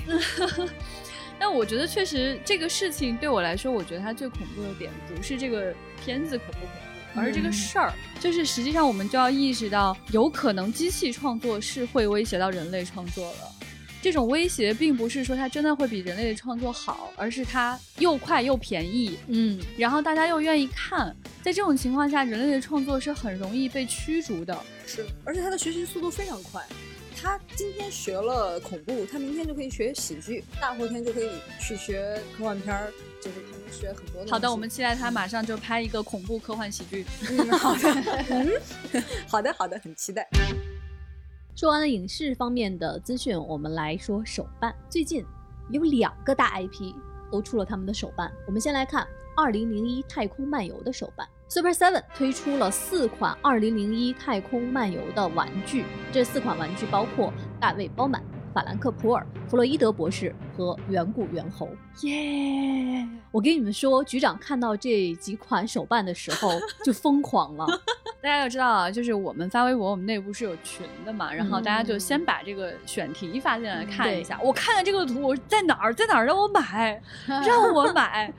[1.39, 5.73] 但我觉得确实这个事情对我来说，我觉得它最恐怖的点不是这个
[6.03, 6.69] 片子恐不恐
[7.13, 13.58] 怖，而是这个事儿，就是实际上我们就要意识到，有可能机器创作是会威胁到人类创作的。
[14.01, 24.57] 这种威胁并不是说它真的会比人类的创作好，而是它又快又便宜，嗯，然后大家又愿意看，在这种情况下，人类的创作是很容易被驱逐的。
[24.87, 26.65] 是，而且他的学习速度非常快，
[27.21, 32.91] 他今天学了恐怖，他明天就可以学喜剧，大后天就可以去学科幻片儿，
[33.21, 34.25] 就是他能学很多。
[34.31, 37.05] 好的，我们期待他马上就拍一个恐怖科幻喜剧。
[37.29, 37.93] 嗯，好的，
[38.93, 40.25] 嗯，好的，好的，很期待。
[41.59, 44.73] 说完了影视方面的资讯，我们来说手办。
[44.87, 45.25] 最近
[45.69, 46.95] 有两个大 IP
[47.29, 48.31] 都出了他们的手办。
[48.47, 49.05] 我们先来看
[49.51, 55.83] 《2001太空漫游》的手办，Super Seven 推出了四款《2001太空漫游》的玩具。
[56.13, 58.23] 这四款玩具包括大卫·包满。
[58.59, 61.69] 法兰克普尔、弗洛伊德博士和远古猿猴，
[62.01, 63.07] 耶！
[63.31, 66.51] 我跟你们说，局长看到这几款手办的时候
[66.83, 67.65] 就疯狂了。
[68.21, 74.37] 大家要知道啊，就是我们发微博，我们内部是有群的嘛，然后大家就先把这个选题发进来看一下。
[74.43, 78.33] 我看了这个图，我在哪儿，在哪儿让我买， 让我买。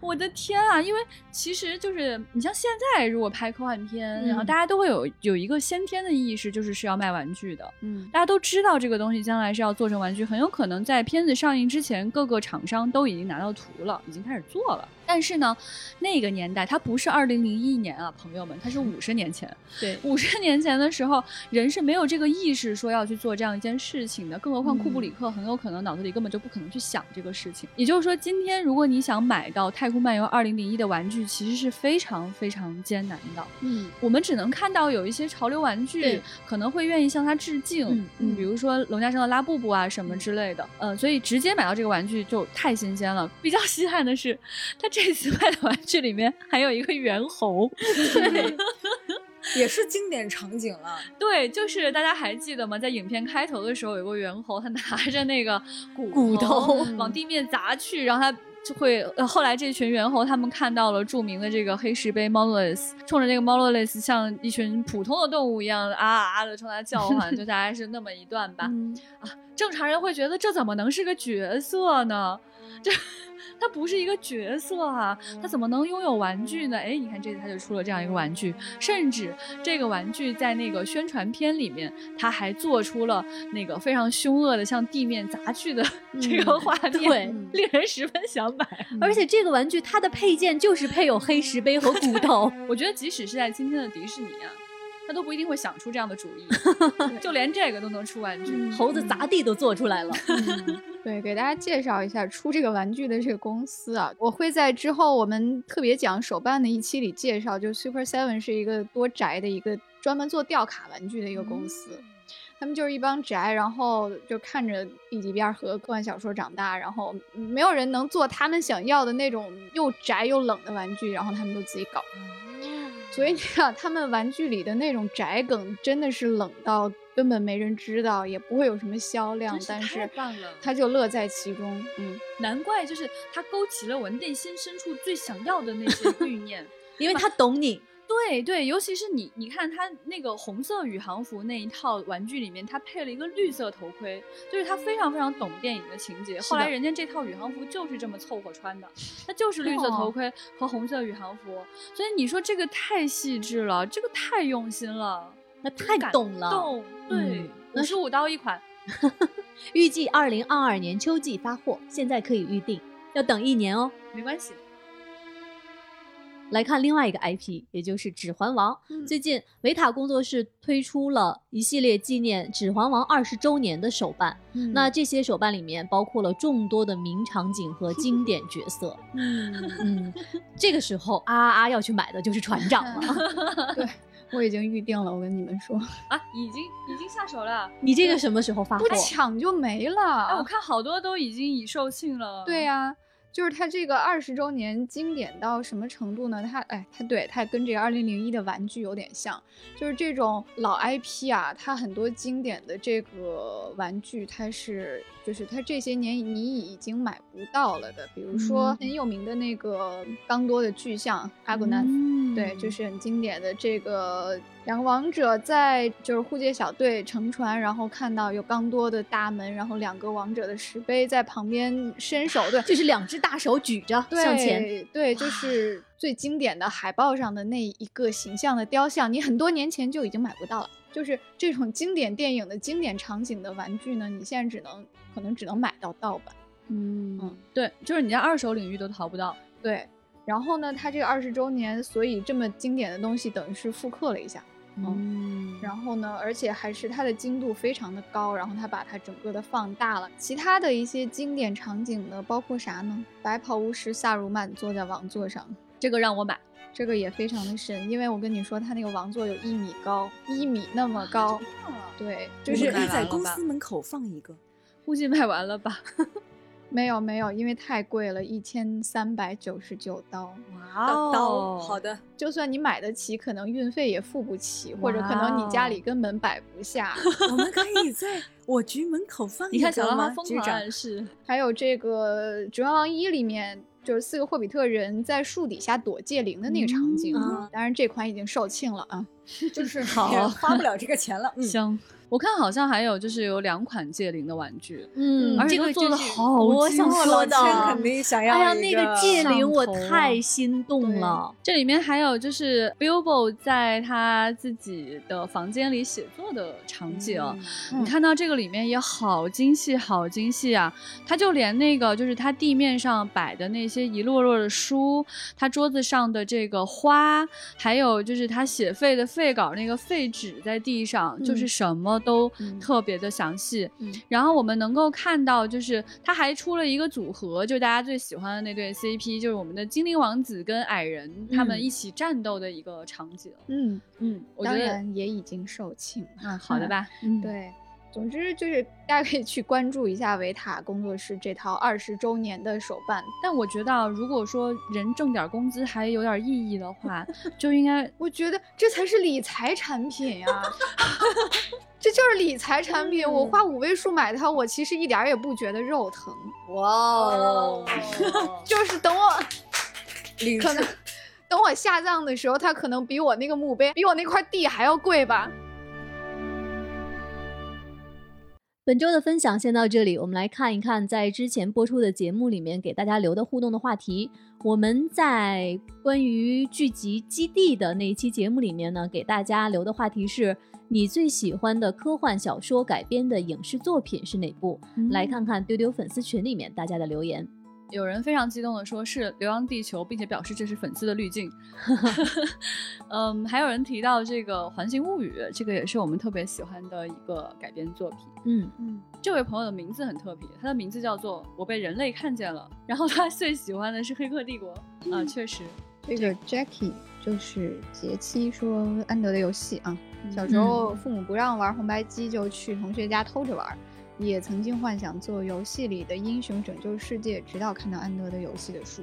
[0.00, 0.80] 我的天啊！
[0.80, 7.70] 因为其实就是你像现在如果拍科幻片，然后大家都会有有一个先天的意识，就是是要卖玩具的。
[7.80, 14.88] 嗯，大家都知道这个东西将来是要做成玩具，很有可能在片子上映之前，各个厂商都已经拿到图了，已经开始做了。
[15.12, 15.56] 但是呢，
[15.98, 19.52] 那个年代它不是二零零一年啊，朋友们，它是五十年前。
[19.80, 24.38] 对，五十年前的时候，人是没有这个意识说要去做这样一件事情的。
[24.38, 27.68] 更何况库布里克很有可能脑子里根本就不可能去想这个事情。
[27.74, 33.44] 也就是说，今天如果你想买到《太空漫游二零零一》的玩具，其实是非常非常艰难的。
[33.62, 40.64] 嗯，我们只能看到有一些潮流玩具可能会愿意向它致敬，嗯，比如说龙家生的拉布布啊什么之类的。
[40.78, 43.28] 呃，所以直接买到这个玩具就太新鲜了。
[43.42, 44.38] 比较稀罕的是，
[44.80, 44.99] 它这。
[45.02, 47.70] 这次卖的玩具里面还有一个猿猴，
[48.12, 48.56] 对，
[49.56, 50.98] 也是经典场景了。
[51.18, 52.78] 对，就是大家还记得吗？
[52.78, 54.80] 在影片开头的时候，有个猿猴，他拿
[55.10, 55.60] 着那个
[55.94, 58.30] 骨头往地面砸去，然后他
[58.64, 59.02] 就会。
[59.26, 68.70] 后来这群猿猴他们看到了著名的这个黑石碑 Monolith，冲着那个 Monolith 像一群普通的动物一样啊啊的冲他叫唤， 就大概是那么一段吧。
[69.20, 72.38] 啊，正常人会觉得这怎么能是个角色呢？
[72.82, 72.90] 这。
[73.58, 76.78] 它不是一个角色啊，它怎么能拥有玩具呢？
[76.78, 85.84] 哎，你看这次它就出了这样一个玩具，甚至这个玩具在那个宣传片里面，它还做出了那个非常凶恶的向地面砸去的
[86.18, 88.66] 这个画面，对，令人十分想买。
[88.98, 94.48] 而且这个玩具它的配件就是配有黑石碑和骨头， 我觉得即使是在今天的迪士尼啊，
[95.10, 96.46] 他都不一定会想出这样的主意，
[97.20, 100.14] 就连这个都能出玩具，猴子砸地都做出来了。
[101.02, 107.58] 对，给大家介绍一下出这个玩具的这个公司啊，我会在之后我们特别讲手办的一期里介绍。
[107.58, 112.00] 就 Super Seven 是一个多宅的一个专门做吊卡玩具的一个公司，
[112.60, 122.00] 他们就是一帮宅，然后就看着 B 级片和科幻小说长大，然后没有人能做他们想要的那种又宅又冷的玩具，然后他们就自己搞。
[123.10, 130.08] 所以你看，他们玩具里的那种宅梗真的是冷到根本没人知道，也不会有什么销量，但是
[130.62, 131.84] 他就乐在其中。
[131.98, 136.66] 嗯，难怪就是他勾起了我内心深处最想要的那些 欲念，
[136.98, 137.82] 因为他懂你。
[138.10, 146.40] 对对，尤其是你，你看他那个红色宇航服那一套玩具里面，他配了一个绿色头盔，就是他非常非常懂电影的情节。
[146.40, 148.88] 后来人家这套宇航服就是这么凑合穿的，
[149.26, 151.64] 它就是绿色头盔和红色宇航服。
[151.94, 155.32] 所以你说这个太细致了，这个太用心了，
[155.62, 156.50] 那太懂了。
[156.50, 158.60] 懂，对，五十五刀一款，
[159.72, 162.80] 预计二零二二年秋季发货，现在可以预定，
[163.12, 163.88] 要等一年哦。
[164.12, 164.52] 没关系。
[166.50, 168.76] 来看另外一个 IP，也就是《指环王》。
[169.06, 174.36] 最近维塔工作室推出了一系列纪念《指环王》二十周年的手办。
[174.72, 178.96] 那这些手办里面包括了众多的名场景和 经典角色。
[179.14, 180.14] 嗯嗯，
[180.56, 183.74] 这个时候啊啊要去买的就是船长了。
[183.74, 183.88] 对，
[184.32, 185.12] 我已经预定了。
[185.12, 185.76] 我跟你们说
[186.10, 187.70] 啊，已经已经下手了。
[187.80, 188.88] 你这个什么时候发货？
[188.88, 190.36] 不抢就没了。
[190.36, 192.42] 我看好多都已经已售罄了。
[192.44, 192.96] 对呀。
[193.32, 196.42] 就是它这个二十周年经典到什么程度呢？
[196.42, 199.40] 它哎，它对它跟这个二零零一的玩具有点像，
[199.76, 211.86] 就是这种老 IP 啊，它很多经典的这个玩具，它是就是它这些年你已经买不到了的，比如说很有名的那个刚多的巨像阿古南，
[212.34, 214.36] 对，就是很经典的这个。
[214.64, 230.70] 两个王者在就是护戒小队乘船，然后看到有刚多的大门，然后两个王者的石碑在旁边伸手，对，就是两只大手举着向前，对，就是最经典的海报上的那一个形象的雕像，你很多年前就已经买不到了。
[230.92, 234.84] 就是这种经典电影的经典场景的玩具呢，你现在只能
[235.14, 236.34] 可能只能买到盗版。
[236.68, 239.36] 嗯嗯，对，就是你在二手领域都淘不到。
[239.60, 239.88] 对，
[240.24, 244.42] 然后呢，它这个二十周年，所以这么经典的东西等于是复刻了一下。
[244.76, 250.08] 嗯，然后呢，而且还是它的精度非常的高，然后它把它整个的放大了。
[250.16, 253.04] 其他的一些经典场景呢，包括啥呢？
[253.20, 255.44] 白袍巫师萨鲁曼坐在王座上，
[255.78, 256.38] 这个让我买，
[256.72, 261.38] 这个也非常的深，因为我跟你说，他那个王座有一米高，一米那么高，
[261.98, 264.34] 对，就是可以在公司门口放一个。
[264.84, 265.80] 估计卖完了吧。
[266.72, 270.32] 没有没有，因为太贵了，一千三百九十九刀。
[270.54, 276.94] 哇哦，好的，就算你买得起，可能运费也付不起，或者可能你家里根本摆不下。
[277.28, 287.20] 我们可以在我局门口放一个你看小狼猫疯狂是，还有这个《指环王一》里面，就是四个霍比特人在树底下躲戒灵的那个场景。
[287.50, 289.04] 当然这款已经售罄了啊，
[289.52, 291.34] 就是好花不了这个钱了。
[291.42, 291.76] 香。
[292.10, 297.36] 我看好像还有就是有两款戒灵的玩具，嗯，而且都做的好精说的，
[297.68, 298.34] 肯定想要。
[298.34, 301.32] 哎呀，那个戒灵我太心动了。
[301.40, 307.22] 这里面还有就是 Bilbo 在他自己的房间里写作的场景，
[307.78, 310.74] 你看到这个里面也好精细，好精细啊！
[311.06, 315.06] 他就连那个就是他地面上摆的那些一摞摞的书，
[315.36, 317.24] 他桌子上的这个花，
[317.56, 321.99] 还有就是他写废的废稿那个废纸在地上，就是什么。
[322.00, 322.30] 都
[322.60, 323.70] 特别的详细，
[324.08, 333.32] 然后我们能够看到，就是他还出了一个组合，就是大家最喜欢的那对 CP，就是我们的精灵王子跟矮人他们一起战斗的一个场景。
[333.48, 336.04] 嗯嗯，我觉得也已经售罄。
[336.22, 336.86] 嗯， 好的吧。
[337.02, 337.52] 嗯，对。
[337.92, 343.02] 总之就是大家可以去关注一下维塔工作室这套二十周年的手办。
[343.22, 347.06] 但我觉得，如果说人挣点工资还有点意义的话，
[347.38, 350.26] 就应该， 我觉得这才是理财产品呀。
[351.80, 356.14] 这就是理财产品，我花五位数买它，我其实一点也不觉得肉疼。
[356.54, 357.64] 哇哦，
[358.44, 359.10] 就是等我，
[360.42, 360.62] 可能
[361.26, 365.30] 等我下葬的时候，它可能比我那个墓碑，比我那块地还要贵吧。
[368.62, 374.10] 本周的分享先到这里，我们来看一看在之前播出的节目里面给大家留的互动的话题。
[374.44, 380.36] 我们在关于聚集《基地》的那一期节目里面呢，给大家留的话题是。
[380.72, 384.60] 你最喜欢的科幻小说改编的影视作品是哪部？
[384.90, 387.26] 来看看丢丢粉丝群里面大家的留言。
[387.70, 391.30] 有人非常激动的说是《流浪地球》，并且表示这是粉丝的滤镜。
[392.88, 397.98] 嗯，还有人提到这个《环形物语》，这个也是我们特别喜欢的一个改编作品。
[398.24, 402.50] 嗯嗯，这位朋友的名字很特别，他的名字叫做“我被人类看见了”。
[402.66, 404.52] 然后他最喜欢的是《黑客帝国》
[404.94, 405.42] 啊，确实。
[405.82, 406.72] 这个 Jackie
[407.04, 409.76] 就是杰七说安德的游戏啊。
[410.14, 413.56] 小时候父母不让玩红白机，就去同学家偷着玩。
[414.06, 418.82] 也曾经幻想做游戏里的英雄拯救世界，直到看到安德的游戏的书，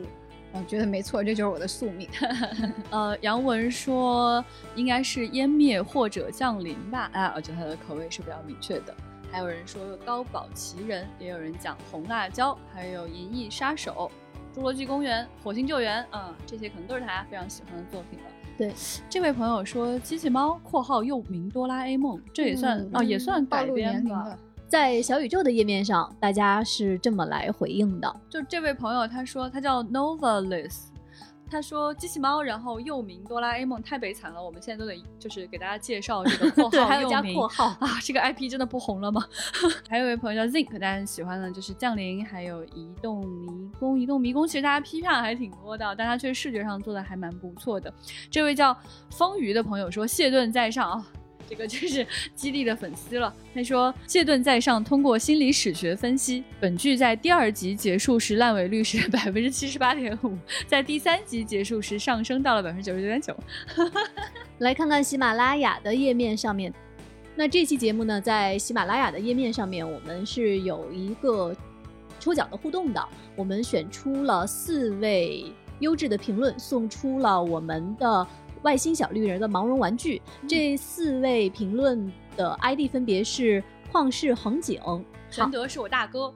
[0.54, 2.08] 嗯，觉得没错，这就是我的宿命。
[2.92, 4.44] 呃，杨文说
[4.76, 7.10] 应该是湮灭或者降临吧。
[7.14, 8.96] 啊，我觉得他的口味是比较明确的。
[9.32, 14.10] 还有人说高保奇人，也有人讲红辣椒，还有银翼杀手、
[14.56, 18.26] 侏罗纪公园、火星救援，嗯，这些可能都是大家非常喜欢的作品了。
[18.58, 18.74] 对，
[19.10, 24.38] 这位朋友说机器猫（括号又名哆啦 A 梦），这也算啊，也算改编吧。
[24.68, 28.16] 在小宇宙的页面上，大家是这么来回应的。
[28.30, 30.88] 就这位朋友他说他叫 Novalis，
[31.50, 34.44] 他说机器猫，然后又名哆啦 A 梦，太悲惨了。
[34.44, 39.24] 我们现在都得就是给大家介绍这个 括号，还有加括号啊，这个 IP 真的不红了吗？
[39.88, 47.94] 还有一位朋友叫 Zink，大家喜欢的就是降临，还有移动迷宫，移动迷宫其实大家批判还挺多的，但他却视觉上做的还蛮不错的。
[48.30, 48.76] 这位叫
[49.12, 51.08] 风鱼的朋友说谢顿在上啊。
[51.48, 53.34] 这个就是基地的粉丝了。
[53.54, 60.38] 他说：“谢顿在上，通过心理史学分析，本剧在第二集结束时烂尾率是百分之七十八点五，
[60.68, 63.36] 在第三集结束时上升到了百分之九十九点九。
[64.60, 66.74] ”来看看喜马拉雅的页面上面，
[67.36, 71.56] 那这期节目呢，在喜马拉雅的页面上面，我们是有一个
[72.20, 73.04] 抽奖的互动的，
[73.36, 75.46] 我们选出了四位
[75.80, 78.28] 优质的评论，送出了我们的。
[78.64, 84.80] 外星小绿人的毛绒玩具，这四位评论的 ID 分别是旷世恒景、
[85.30, 86.34] 陈德是我大哥、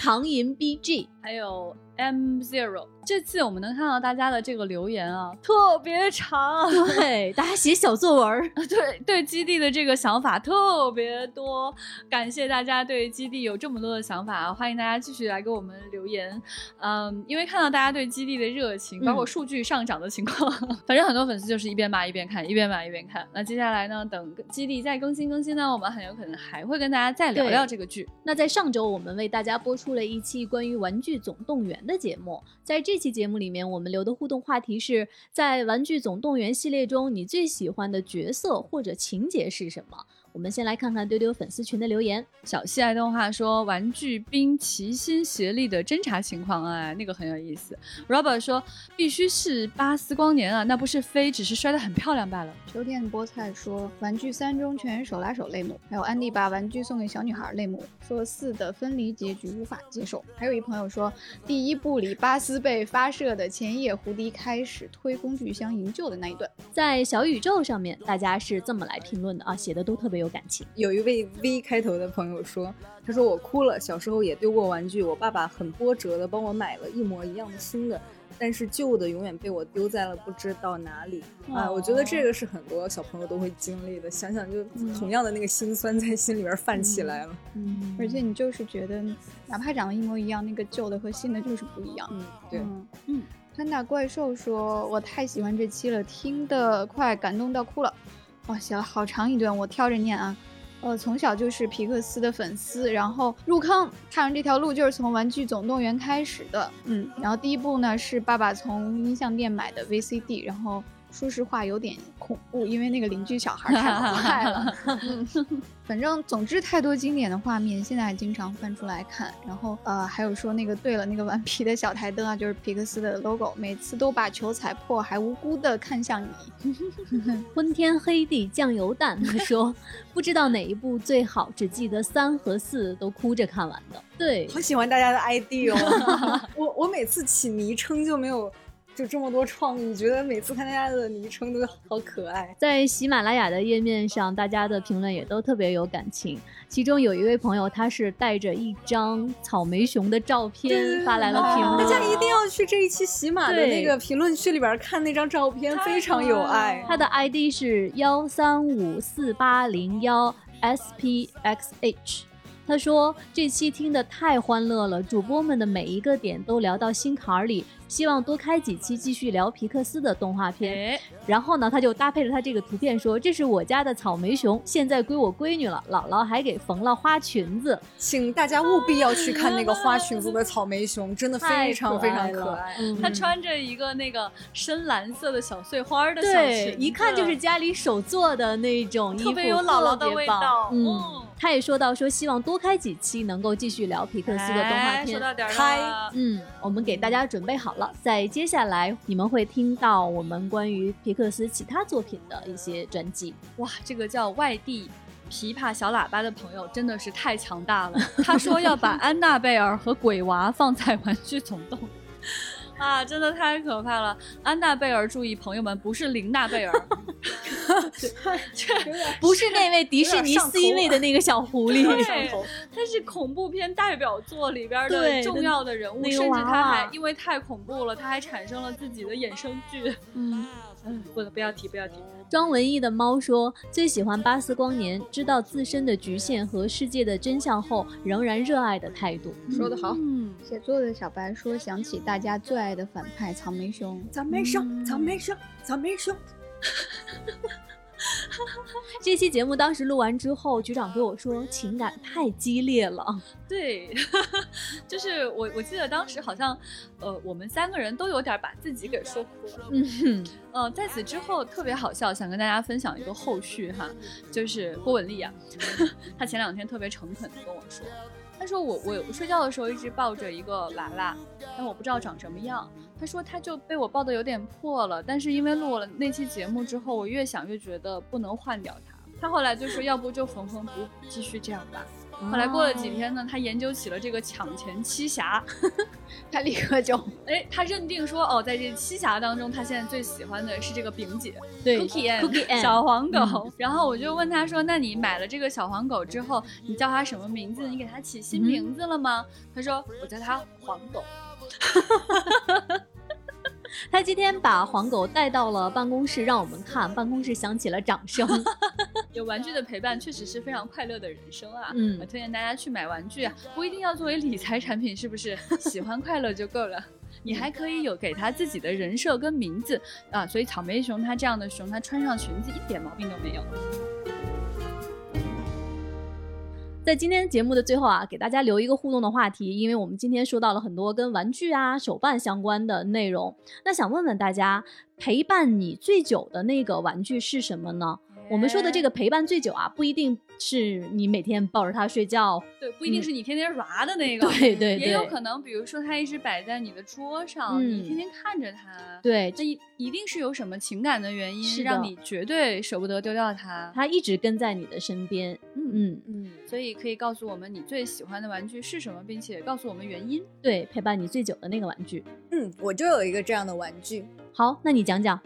[0.00, 2.86] 唐 寅 BG，还有 M Zero。
[3.08, 11.74] 这次我们能看到大家的这个留言啊， 特别长，对，大家写小作文， 对对，基地的这个想法特别多，
[12.10, 16.42] 感谢大家对基地有这么多的想法，欢迎大家继续来给我们留言，
[16.82, 20.52] 嗯，因为看到大家对基地的热情，包括数据上涨的情况，
[20.86, 23.26] 反正很多粉丝就是一边骂一边看，一边骂一边看。
[23.32, 28.06] 那接下来呢，等基地再更新更新呢，我们很有可能还会跟大家再聊聊这个剧。
[28.22, 32.97] 那在上周，我们为大家播出了一期关于《玩具总动员》的节目，在这。
[32.98, 40.04] 这期节目里面，我们留的互动话题是在《玩具总动员》系列中，你最喜欢的角色或者情节是什么？
[40.38, 42.24] 我们先来看看丢丢粉丝群的留言。
[42.44, 47.76] 小西爱动画说：“玩具兵齐心协力的侦查情况，哎，那个很有意思。”
[48.06, 48.62] Robert 说
[48.94, 60.24] ：“必须是巴斯光年啊，那不是飞，只是摔得很漂亮罢了。”秋天的菠菜说：“玩具三中全员手拉手泪目。”还有安迪把玩具送给小女孩泪目，说四的分离结局无法接受。
[60.36, 61.12] 还有一朋友说
[61.48, 70.27] ：“第一部里巴斯被发射的前夜胡迪开始推工具箱营救的那一段，在小宇宙上面，大家是这么来评论的啊，写的都特别有。
[70.28, 72.74] 感情有一位 V 开头的朋友说
[73.06, 78.00] ：“他说我哭了，小时候也丢过玩具，我爸爸很波折的帮我买了一模一样的新的，
[78.38, 81.22] 但是旧的永远被我丢在了不知道哪里
[81.52, 81.70] 啊！
[81.70, 84.64] 我觉得这个是很多小朋友都会经历的，想想就
[84.98, 87.36] 同样的那个心酸在心里边泛起来了。
[87.54, 89.02] 嗯，而且你就是觉得，
[89.46, 92.08] 哪怕长得一模一样，那个旧的和新的就是不一样。
[92.12, 92.60] 嗯，对，
[93.06, 93.22] 嗯。
[93.56, 97.92] 潘达怪兽说：我太喜欢这期了，听得快感动到哭了。”
[98.48, 100.36] 哇，写了好长一段，我挑着念啊。
[100.80, 106.70] 呃，从小就是皮克斯的粉丝，然后入坑踏上这条路就是从《玩具总动员》开始的。
[106.84, 110.82] 嗯，然后第一部呢是爸爸从音像店买的 VCD，然后。
[111.10, 114.74] 说实话有点恐怖，因为那个邻居小孩太可爱了。
[115.84, 119.32] 反正总之太多经典的画面，现在还经常翻出来看。
[119.46, 126.74] 然后呃，还有说那个对了，那个顽皮的小台灯啊，就是皮克斯的 logo，每次都把球踩破，还无辜的看向你。
[127.54, 129.74] 昏天黑地酱油蛋，他说
[130.12, 134.02] 不知道哪一部最好，只记得三和四都哭着看完的。
[134.18, 136.40] 对，好喜欢大家的 ID 哦。
[136.54, 138.52] 我我每次起昵称就没有。
[138.98, 142.52] 就这么多创意，觉得每次看大家的昵称都好可爱。
[142.58, 146.36] 在喜马拉雅的页面上，大家的评论也都特别有感情。
[146.68, 151.78] 其中有一位朋友，他是带着一张草莓熊的照片发来了评论。
[151.78, 156.84] 大家一定要去这一期喜马的那个评论区里边看那张照片，非常有爱。
[156.88, 162.22] 他的 ID 是幺三五四八零幺 spxh。
[162.66, 167.64] 他说这期听的太欢乐了，主播们的每一个点都聊到心坎里。
[167.88, 175.82] 希望多开几期继续聊皮克斯的动画片，然后呢，他就搭配着他这个图片说：“这是我家的草莓熊，现在归我闺女了。
[175.88, 182.76] 姥姥还给缝了花裙子，请大家务必要去看那个花裙子的草莓熊，真的非常非常可爱。
[183.00, 190.68] 他穿着一个那个深蓝色的小碎花的小裙子，一看就是家里手做的那种衣服，特别有姥姥的味道。
[190.72, 195.18] 嗯，他也说到说希望多开几期能够继续聊皮克斯的动画片。
[195.48, 195.78] 开，
[196.12, 197.74] 嗯，我们给大家准备好。
[197.77, 203.34] 了，在接下来你们会听到我们关于皮克斯其他作品的一些专辑。
[203.56, 204.88] 哇，这个叫外地
[205.30, 207.98] 琵琶小喇叭的朋友真的是太强大了。
[208.24, 211.78] 他说要把安娜贝尔和鬼娃放在玩具总动。
[212.78, 214.16] 啊，真的太可怕了！
[214.44, 216.72] 安娜贝尔，注意，朋友们，不是琳娜贝尔，
[217.42, 217.47] 这
[219.20, 221.84] 不是那位迪士尼 C 位的那个小狐狸，
[222.74, 229.94] 他是恐怖片代表作里边的重要的人物，甚至他还因为太恐怖了，他还产生了自己的衍生剧。
[230.14, 230.46] 嗯，
[230.84, 231.94] 嗯，不不要提，不要提。
[232.30, 239.32] 庄文艺的猫说最喜欢巴斯光年，知道自身的局限和世界的真相后，仍然热爱的态度。
[239.50, 239.94] 说得好。
[239.98, 246.14] 嗯，写作的小白说想起大家最爱的反派草莓熊，草莓熊，草莓熊，草莓熊。
[249.02, 253.04] 这期节目当时录完之后，局长对我说：“情感太激烈了。
[253.48, 253.92] ”对，
[254.86, 256.56] 就是我，我记得当时好像，
[257.00, 259.68] 呃，我们三个人都有点把自己给说哭了。
[259.72, 263.90] 嗯，呃，在此之后特别好笑，想跟大家分享一个后续哈，
[264.30, 265.32] 就是郭文丽啊，
[266.18, 267.84] 她前两天特别诚恳的跟我说。
[268.38, 271.16] 他说我我睡觉的时候一直抱着一个娃娃，
[271.56, 272.70] 但我不知道长什么样。
[272.98, 278.94] 他说他就被我抱的有点破了，但是因为录了那期节目之后，我越想越觉得不能换掉它。
[279.20, 281.84] 他后来就说要不就缝缝补补，继续这样吧。
[282.30, 285.42] 后来过了几天呢，他研究起了这个抢钱七侠，
[286.30, 286.96] 他立刻就
[287.26, 293.52] 哎，他认定说哦，在这七侠当中，他现在最喜欢的是这个饼姐，对，Cookie Cookie 小黄狗。
[293.56, 297.68] 然后我就问他说，那你买了这个小黄狗之后，你叫它什么名字？
[297.68, 299.24] 你给它起新名字了吗？
[299.54, 301.04] 他说我叫它黄狗。
[303.90, 308.28] 他今天把黄狗带到了办公室，让我们看，办公室响起了掌声。
[309.12, 311.72] 有玩具的陪伴，确实是非常快乐的人生啊！
[311.74, 315.36] 嗯，我推荐大家去买玩具啊，不一定要作为理财产品，是不是？
[315.60, 316.82] 喜欢快乐就够了。
[317.22, 319.80] 你还可以有给他自己的人设跟名字
[320.10, 323.42] 啊，所以草莓熊它这样的熊，它穿上裙子一点毛病都没有。
[326.84, 334.64] 在今天节目的最后啊，给大家留一个互动的话题，因为我们今天说到了很多跟玩具啊、手办相关的内容，那想问问大家，
[334.96, 337.98] 陪伴你最久的那个玩具是什么呢？
[338.30, 356.02] 我们说的这个陪伴最久啊，不一定是你每天抱着它睡觉，对，不一定是你天天玩的那个，对对对，也有可能，比如说它一直摆在你的桌上，你天天看着它，对，这一一定是有什么情感的原因，是让你绝对舍不得丢掉它，它一直跟在你的身边，嗯嗯。
[356.06, 365.18] 嗯，所以可以告诉我们你最喜欢的玩具是什么，并且告诉我们原因，对，陪伴你最久的那个玩具，嗯，我就有一个这样的玩具，好，那你讲讲。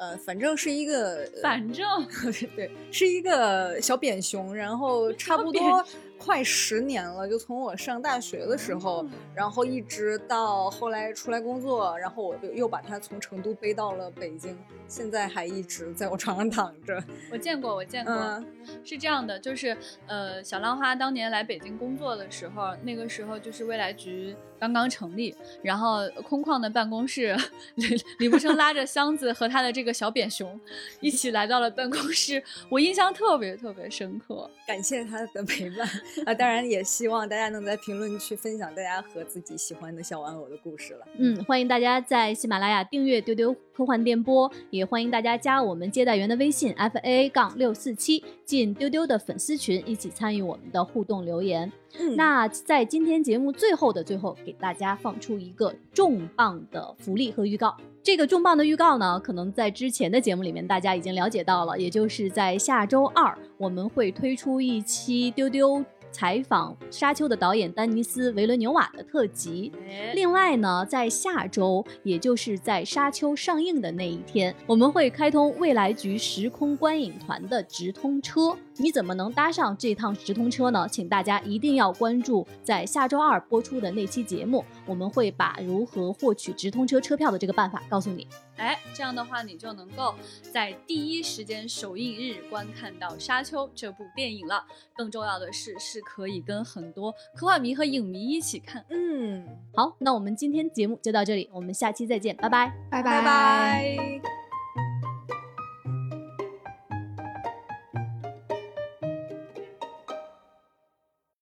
[0.00, 1.86] 呃，反正是一个，反正
[2.56, 5.84] 对，是一个小扁熊，然后 差不多。
[6.22, 14.54] 快十年了，就从我上大学的时候，然后一直到后来出来工作，然后我就又把它从成都背到了北京，
[14.86, 17.02] 现在还一直在我床上躺着。
[17.32, 18.44] 我见过，我见过，
[18.84, 19.74] 是这样的，就是
[20.06, 27.34] 呃，小浪花当年来北京工作的时候，那个时候就是未来局刚刚成立，然后空旷的办公室，
[27.76, 27.86] 李
[28.18, 30.60] 李步生拉着箱子和他的这个小扁熊
[31.00, 35.88] 一起来到了办公室，我印象特别特别深刻，感谢他的陪伴。
[36.24, 41.06] 啊，当然也希望大家能在评论区分享大家和自己喜欢的小玩偶的故事了。
[41.18, 51.70] 嗯，欢迎大家在喜马拉雅订阅丢丢科幻电波，也欢迎大家加我们接待员的微信 f a 杠六四七，进丢丢的粉丝群，一起参与我们的互动留言。
[52.16, 57.76] 那在今天节目最后的最后，给大家放出一个重磅的福利和预告。
[58.02, 65.84] 这个重磅的预告呢，可能在之前的节目里面大家已经了解到了，也就是在下周二我们会推出一期丢丢。
[66.10, 69.72] 采访《沙丘》的导演丹尼斯·维伦纽瓦的特辑。
[70.14, 78.56] 另外呢，在下周，也就是在《沙丘》上映的那一天，我们会开通未来局时空观影团的直通车。
[78.76, 80.88] 你怎么能搭上这趟直通车呢？
[80.90, 88.26] 请大家一定要关注在下周二播出的那期节目，我们会把如何获取直通车车票的这个办法告诉你。
[88.60, 90.14] 哎，这样的话，你就能够
[90.52, 94.64] 在第一时间首映日观看到《沙丘》这部电影了。
[94.94, 98.84] 更重要的是，是可以跟很多科幻迷和影迷一起看。
[98.90, 104.49] 嗯，好，那我们今天节目就到这里，我们下期再见，拜拜，拜拜拜。